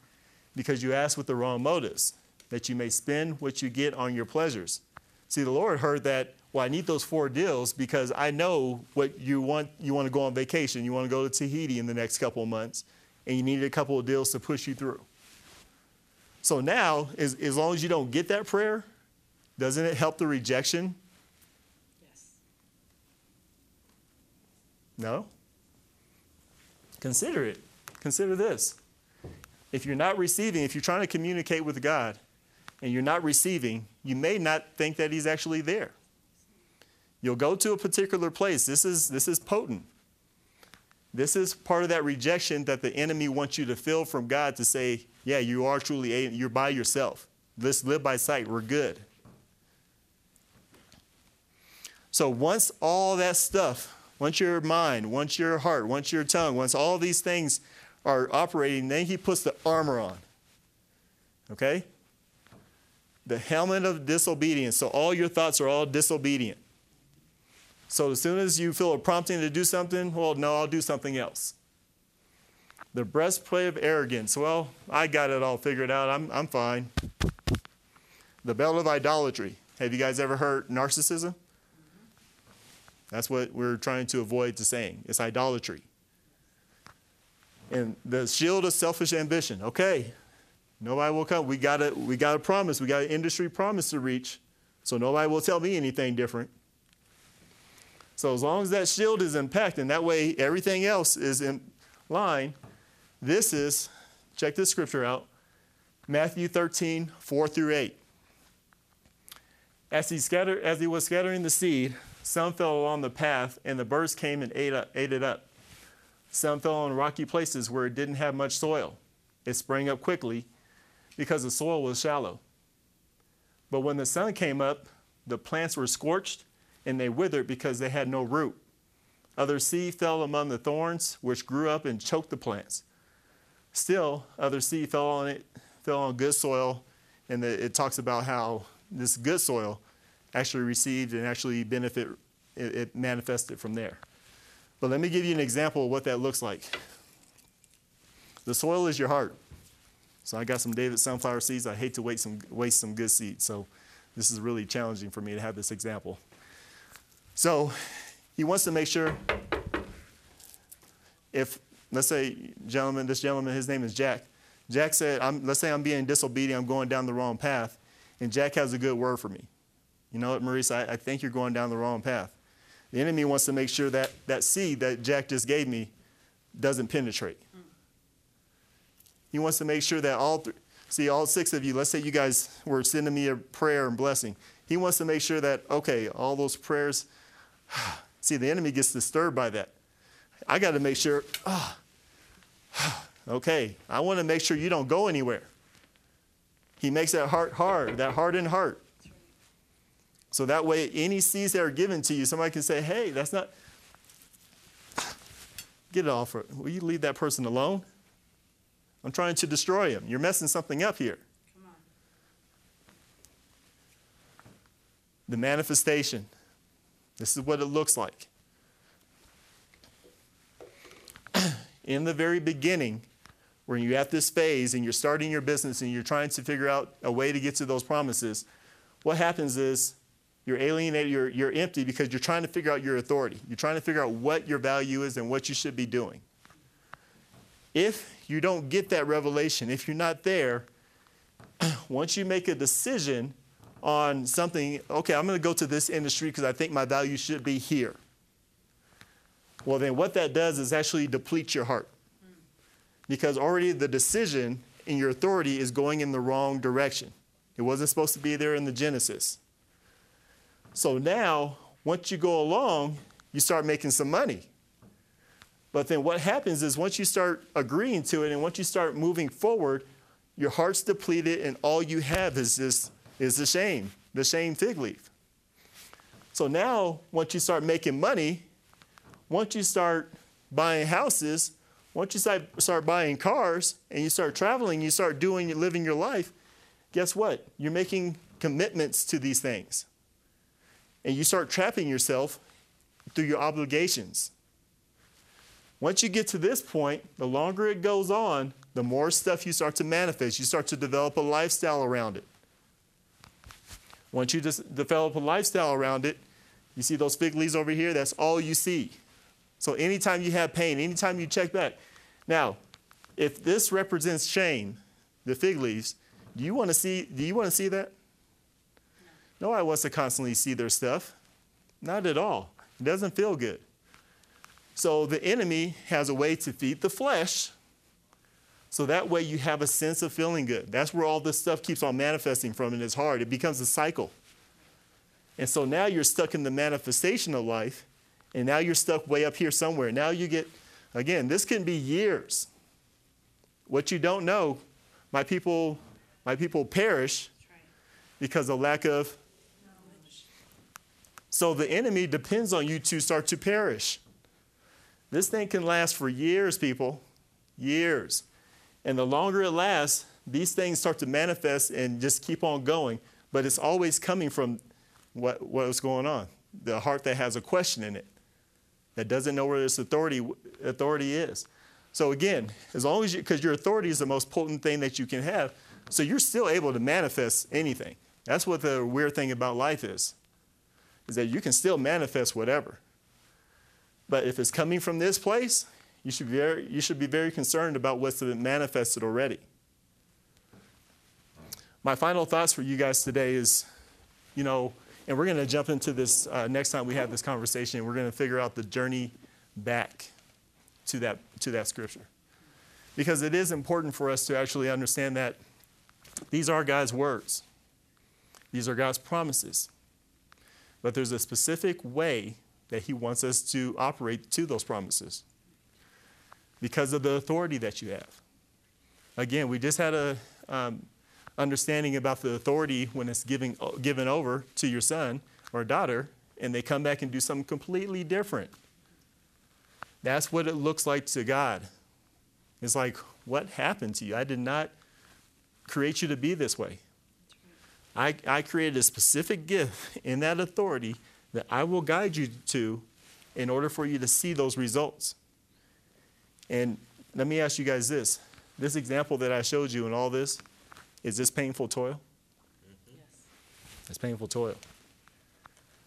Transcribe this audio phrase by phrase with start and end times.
[0.57, 2.15] because you ask with the wrong motives
[2.51, 4.81] that you may spend what you get on your pleasures.
[5.29, 9.19] See, the Lord heard that, well, I need those four deals because I know what
[9.19, 9.69] you want.
[9.81, 12.19] You want to go on vacation, you want to go to Tahiti in the next
[12.19, 12.85] couple of months,
[13.27, 15.01] and you need a couple of deals to push you through.
[16.43, 18.85] So now, as, as long as you don't get that prayer,
[19.59, 20.95] doesn't it help the rejection?
[22.07, 22.31] Yes.
[24.99, 25.27] No?
[27.01, 27.61] Consider it.
[28.01, 28.75] Consider this.
[29.73, 32.19] If you're not receiving, if you're trying to communicate with God,
[32.83, 35.93] and you're not receiving, you may not think that he's actually there.
[37.23, 38.67] You'll go to a particular place.
[38.67, 39.85] This is, this is potent.
[41.15, 44.57] This is part of that rejection that the enemy wants you to feel from God
[44.57, 47.29] to say, yeah, you are truly, a, you're by yourself.
[47.57, 48.49] Let's live by sight.
[48.49, 48.99] We're good.
[52.11, 56.75] So once all that stuff, once your mind, once your heart, once your tongue, once
[56.75, 57.61] all these things
[58.05, 60.19] are operating, then he puts the armor on.
[61.53, 61.85] Okay?
[63.25, 64.77] The helmet of disobedience.
[64.77, 66.59] So all your thoughts are all disobedient.
[67.95, 70.81] So as soon as you feel a prompting to do something, well, no, I'll do
[70.81, 71.55] something else.
[72.93, 74.37] The breastplate of arrogance.
[74.37, 76.09] Well, I got it all figured out.
[76.09, 76.91] I'm, I'm fine.
[78.45, 79.55] The belt of idolatry.
[79.79, 81.37] Have you guys ever heard narcissism?
[83.11, 85.05] That's what we're trying to avoid to saying.
[85.07, 85.83] It's idolatry.
[87.71, 89.63] And the shield of selfish ambition.
[89.63, 90.13] Okay,
[90.81, 91.47] nobody will come.
[91.47, 92.81] We got a we got a promise.
[92.81, 94.41] We got an industry promise to reach.
[94.83, 96.51] So nobody will tell me anything different.
[98.17, 101.61] So as long as that shield is intact and that way everything else is in
[102.09, 102.55] line,
[103.21, 103.89] this is,
[104.37, 105.27] check this scripture out,
[106.07, 107.99] Matthew 13, 4 through 8.
[109.91, 113.79] As he, scattered, as he was scattering the seed, some fell along the path, and
[113.79, 115.49] the birds came and ate, up, ate it up.
[116.31, 118.97] Some fell on rocky places where it didn't have much soil.
[119.45, 120.47] It sprang up quickly
[121.17, 122.41] because the soil was shallow.
[123.71, 124.87] But when the sun came up,
[125.27, 126.45] the plants were scorched
[126.87, 128.57] and they withered because they had no root.
[129.37, 132.85] Other seed fell among the thorns, which grew up and choked the plants.
[133.73, 135.45] Still, other seed fell on it,
[135.83, 136.85] fell on good soil,
[137.29, 139.81] and it talks about how this good soil
[140.35, 142.09] actually received and actually benefit,
[142.57, 143.99] it, it manifested from there.
[144.81, 146.63] But let me give you an example of what that looks like.
[148.45, 149.35] The soil is your heart.
[150.25, 151.67] So I got some David sunflower seeds.
[151.67, 153.45] I hate to waste some, waste some good seeds.
[153.45, 153.67] So
[154.17, 156.19] this is really challenging for me to have this example.
[157.35, 157.73] So
[158.37, 159.17] he wants to make sure
[161.33, 161.59] if,
[161.91, 164.25] let's say, gentleman, this gentleman, his name is Jack.
[164.71, 167.77] Jack said, let's say I'm being disobedient, I'm going down the wrong path,
[168.21, 169.45] and Jack has a good word for me.
[170.13, 172.33] You know what, Maurice, I, I think you're going down the wrong path.
[172.93, 175.91] The enemy wants to make sure that that seed that Jack just gave me
[176.59, 177.43] doesn't penetrate.
[179.33, 180.55] He wants to make sure that all, th-
[180.89, 183.97] see, all six of you, let's say you guys were sending me a prayer and
[183.97, 184.37] blessing.
[184.67, 187.07] He wants to make sure that, okay, all those prayers,
[188.21, 189.71] See, the enemy gets disturbed by that.
[190.47, 191.77] I got to make sure, oh,
[193.29, 195.43] okay, I want to make sure you don't go anywhere.
[196.79, 198.81] He makes that heart hard, that hardened heart.
[200.31, 203.33] So that way, any seeds that are given to you, somebody can say, hey, that's
[203.33, 203.51] not,
[205.93, 206.35] get it off.
[206.35, 207.83] Will you leave that person alone?
[209.05, 210.05] I'm trying to destroy him.
[210.09, 211.19] You're messing something up here.
[215.29, 216.27] The manifestation.
[217.19, 218.27] This is what it looks like.
[221.85, 223.03] In the very beginning,
[223.67, 226.69] when you're at this phase and you're starting your business and you're trying to figure
[226.69, 228.45] out a way to get to those promises,
[229.03, 229.95] what happens is
[230.45, 233.41] you're alienated, you're, you're empty because you're trying to figure out your authority.
[233.49, 236.21] You're trying to figure out what your value is and what you should be doing.
[237.73, 240.65] If you don't get that revelation, if you're not there,
[241.89, 243.35] once you make a decision
[243.85, 247.19] on something, okay, I'm going to go to this industry because I think my value
[247.19, 247.95] should be here.
[249.67, 251.89] Well, then what that does is actually deplete your heart.
[253.09, 257.13] Because already the decision in your authority is going in the wrong direction.
[257.59, 259.39] It wasn't supposed to be there in the Genesis.
[260.73, 262.97] So now, once you go along,
[263.33, 264.49] you start making some money.
[265.73, 268.97] But then what happens is once you start agreeing to it and once you start
[268.97, 269.85] moving forward,
[270.37, 274.79] your heart's depleted and all you have is this is the shame, the shame fig
[274.79, 275.11] leaf.
[276.33, 278.43] So now, once you start making money,
[279.29, 280.13] once you start
[280.51, 281.53] buying houses,
[281.95, 285.95] once you start, start buying cars and you start traveling, you start doing, living your
[285.95, 286.33] life,
[286.93, 287.47] guess what?
[287.57, 289.87] You're making commitments to these things.
[291.05, 292.41] And you start trapping yourself
[293.15, 294.33] through your obligations.
[295.79, 299.53] Once you get to this point, the longer it goes on, the more stuff you
[299.53, 300.39] start to manifest.
[300.39, 302.25] You start to develop a lifestyle around it.
[304.15, 306.17] Once you just develop a lifestyle around it,
[306.77, 308.93] you see those fig leaves over here, that's all you see.
[309.59, 311.77] So anytime you have pain, anytime you check back.
[312.29, 312.57] Now,
[313.17, 314.77] if this represents shame,
[315.27, 315.97] the fig leaves,
[316.37, 317.91] do you want to see do you want to see that?
[319.41, 321.17] No, Nobody wants to constantly see their stuff.
[321.83, 322.51] Not at all.
[322.79, 323.59] It doesn't feel good.
[324.77, 327.51] So the enemy has a way to feed the flesh
[328.75, 330.73] so that way you have a sense of feeling good.
[330.73, 333.23] That's where all this stuff keeps on manifesting from in his heart.
[333.23, 334.11] It becomes a cycle.
[335.39, 337.87] And so now you're stuck in the manifestation of life,
[338.35, 339.93] and now you're stuck way up here somewhere.
[339.93, 340.49] Now you get
[340.93, 342.49] Again, this can be years.
[343.69, 344.59] What you don't know,
[345.13, 345.79] my people,
[346.27, 347.31] my people perish
[348.19, 349.17] because of lack of.
[349.65, 350.25] Knowledge.
[351.31, 354.01] So the enemy depends on you to start to perish.
[355.13, 357.01] This thing can last for years, people.
[357.57, 358.25] Years.
[358.85, 362.99] And the longer it lasts, these things start to manifest and just keep on going.
[363.33, 364.61] But it's always coming from
[365.13, 366.29] what, what's going on
[366.63, 368.07] the heart that has a question in it,
[368.95, 370.27] that doesn't know where its authority,
[370.63, 371.47] authority is.
[371.93, 374.99] So, again, as long as you, because your authority is the most potent thing that
[374.99, 375.53] you can have,
[375.91, 377.97] so you're still able to manifest anything.
[378.25, 380.15] That's what the weird thing about life is,
[381.09, 382.81] is that you can still manifest whatever.
[384.09, 385.67] But if it's coming from this place,
[386.05, 389.39] you should be very, you should be very concerned about what's manifested already.
[391.83, 393.65] My final thoughts for you guys today is,
[394.35, 394.73] you know,
[395.09, 397.85] and we're going to jump into this uh, next time we have this conversation.
[397.85, 399.13] We're going to figure out the journey
[399.57, 400.11] back
[400.87, 402.07] to that, to that scripture.
[402.97, 405.37] Because it is important for us to actually understand that
[406.31, 407.43] these are God's words,
[408.53, 409.69] these are God's promises.
[410.81, 412.37] But there's a specific way
[412.69, 415.25] that He wants us to operate to those promises
[416.65, 418.23] because of the authority that you have.
[419.19, 420.17] Again, we just had a
[420.49, 420.87] um,
[421.37, 425.21] understanding about the authority when it's giving, given over to your son
[425.53, 426.09] or daughter,
[426.41, 428.51] and they come back and do something completely different.
[430.03, 431.69] That's what it looks like to God.
[432.63, 432.97] It's like,
[433.27, 434.17] what happened to you?
[434.17, 434.71] I did not
[435.69, 436.79] create you to be this way.
[437.95, 440.97] I, I created a specific gift in that authority
[441.35, 442.81] that I will guide you to
[443.37, 445.15] in order for you to see those results.
[446.51, 446.79] And
[447.15, 448.19] let me ask you guys this
[448.59, 450.39] this example that I showed you in all this,
[451.03, 452.01] is this painful toil?
[452.87, 452.97] Yes.
[453.89, 454.55] It's painful toil.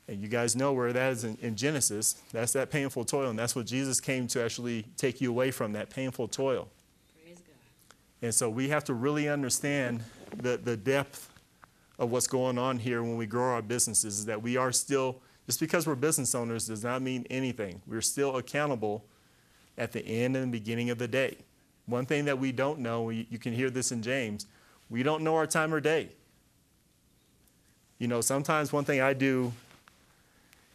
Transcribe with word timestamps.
And 0.10 0.22
you 0.22 0.28
guys 0.28 0.56
know 0.56 0.74
where 0.74 0.94
that 0.94 1.14
is 1.14 1.24
in, 1.24 1.38
in, 1.42 1.56
Genesis. 1.56 2.22
That's 2.32 2.54
that 2.54 2.70
painful 2.70 3.04
toil. 3.04 3.30
And 3.30 3.38
that's 3.38 3.56
what 3.56 3.66
Jesus 3.66 4.00
came 4.00 4.28
to 4.28 4.44
actually 4.44 4.86
take 4.96 5.20
you 5.20 5.30
away 5.30 5.52
from, 5.52 5.74
that 5.74 5.90
painful 5.90 6.30
toil. 6.30 6.70
Praise 7.22 7.38
God. 7.40 7.46
And 8.22 8.34
so 8.34 8.50
we 8.50 8.70
have 8.70 8.86
to 8.86 8.94
really 8.94 9.28
understand 9.28 10.04
the, 10.38 10.58
the 10.58 10.78
depth 10.78 11.30
of 12.00 12.12
what's 12.12 12.28
going 12.28 12.58
on 12.58 12.80
here 12.80 13.02
when 13.02 13.18
we 13.18 13.26
grow 13.26 13.54
our 13.54 13.62
businesses, 13.62 14.20
is 14.20 14.26
that 14.26 14.42
we 14.42 14.56
are 14.56 14.72
still, 14.72 15.20
just 15.46 15.60
because 15.60 15.88
we're 15.88 15.96
business 15.96 16.36
owners 16.36 16.68
does 16.68 16.84
not 16.84 17.02
mean 17.02 17.26
anything. 17.30 17.82
We're 17.86 18.02
still 18.02 18.38
accountable 18.38 19.04
at 19.78 19.92
the 19.92 20.06
end 20.06 20.36
and 20.36 20.52
the 20.52 20.60
beginning 20.60 20.90
of 20.90 20.98
the 20.98 21.08
day. 21.08 21.38
One 21.86 22.06
thing 22.06 22.26
that 22.26 22.38
we 22.38 22.52
don't 22.52 22.80
know, 22.80 23.10
you 23.10 23.38
can 23.40 23.54
hear 23.54 23.70
this 23.70 23.92
in 23.92 24.02
James, 24.02 24.46
we 24.90 25.04
don't 25.04 25.24
know 25.24 25.36
our 25.36 25.48
time 25.48 25.74
or 25.74 25.80
day. 25.80 26.10
You 28.00 28.08
know, 28.08 28.22
sometimes 28.22 28.72
one 28.72 28.84
thing 28.84 29.02
I 29.02 29.14
do, 29.14 29.54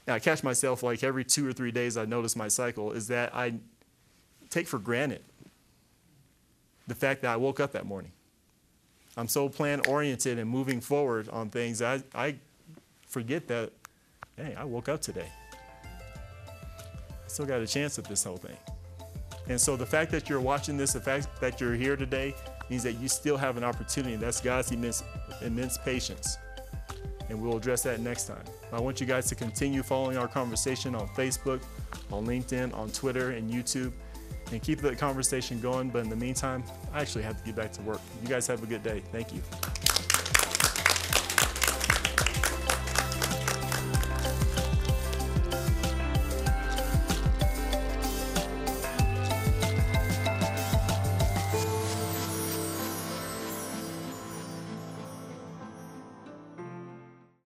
I 0.08 0.18
catch 0.18 0.42
myself 0.42 0.82
like 0.82 1.04
every 1.04 1.24
two 1.24 1.46
or 1.46 1.52
three 1.52 1.70
days 1.70 1.96
I 1.96 2.04
notice 2.04 2.34
my 2.34 2.48
cycle, 2.48 2.92
is 2.92 3.08
that 3.08 3.34
I 3.34 3.54
take 4.50 4.66
for 4.66 4.78
granted 4.78 5.22
the 6.88 6.94
fact 6.94 7.22
that 7.22 7.32
I 7.32 7.36
woke 7.36 7.60
up 7.60 7.72
that 7.72 7.86
morning. 7.86 8.12
I'm 9.16 9.28
so 9.28 9.48
plan 9.48 9.80
oriented 9.86 10.38
and 10.38 10.48
moving 10.48 10.80
forward 10.80 11.28
on 11.28 11.50
things, 11.50 11.82
I, 11.82 12.02
I 12.14 12.36
forget 13.06 13.46
that, 13.48 13.70
hey, 14.36 14.54
I 14.58 14.64
woke 14.64 14.88
up 14.88 15.00
today. 15.02 15.30
I 16.42 17.28
still 17.28 17.46
got 17.46 17.60
a 17.60 17.66
chance 17.66 17.98
at 17.98 18.06
this 18.06 18.24
whole 18.24 18.38
thing. 18.38 18.56
And 19.48 19.60
so 19.60 19.76
the 19.76 19.86
fact 19.86 20.10
that 20.12 20.28
you're 20.28 20.40
watching 20.40 20.76
this, 20.76 20.92
the 20.92 21.00
fact 21.00 21.40
that 21.40 21.60
you're 21.60 21.74
here 21.74 21.96
today, 21.96 22.34
means 22.70 22.82
that 22.84 22.94
you 22.94 23.08
still 23.08 23.36
have 23.36 23.56
an 23.56 23.64
opportunity. 23.64 24.16
That's 24.16 24.40
God's 24.40 24.70
immense, 24.70 25.02
immense 25.42 25.78
patience. 25.78 26.38
And 27.28 27.40
we'll 27.40 27.56
address 27.56 27.82
that 27.82 28.00
next 28.00 28.24
time. 28.24 28.44
I 28.72 28.80
want 28.80 29.00
you 29.00 29.06
guys 29.06 29.26
to 29.28 29.34
continue 29.34 29.82
following 29.82 30.16
our 30.16 30.28
conversation 30.28 30.94
on 30.94 31.08
Facebook, 31.08 31.62
on 32.10 32.26
LinkedIn, 32.26 32.74
on 32.76 32.90
Twitter, 32.90 33.30
and 33.30 33.50
YouTube, 33.50 33.92
and 34.52 34.62
keep 34.62 34.80
the 34.80 34.94
conversation 34.94 35.60
going. 35.60 35.90
But 35.90 36.00
in 36.00 36.10
the 36.10 36.16
meantime, 36.16 36.62
I 36.92 37.00
actually 37.00 37.22
have 37.24 37.38
to 37.38 37.44
get 37.44 37.56
back 37.56 37.72
to 37.72 37.82
work. 37.82 38.00
You 38.22 38.28
guys 38.28 38.46
have 38.46 38.62
a 38.62 38.66
good 38.66 38.82
day. 38.82 39.02
Thank 39.12 39.32
you. 39.32 39.42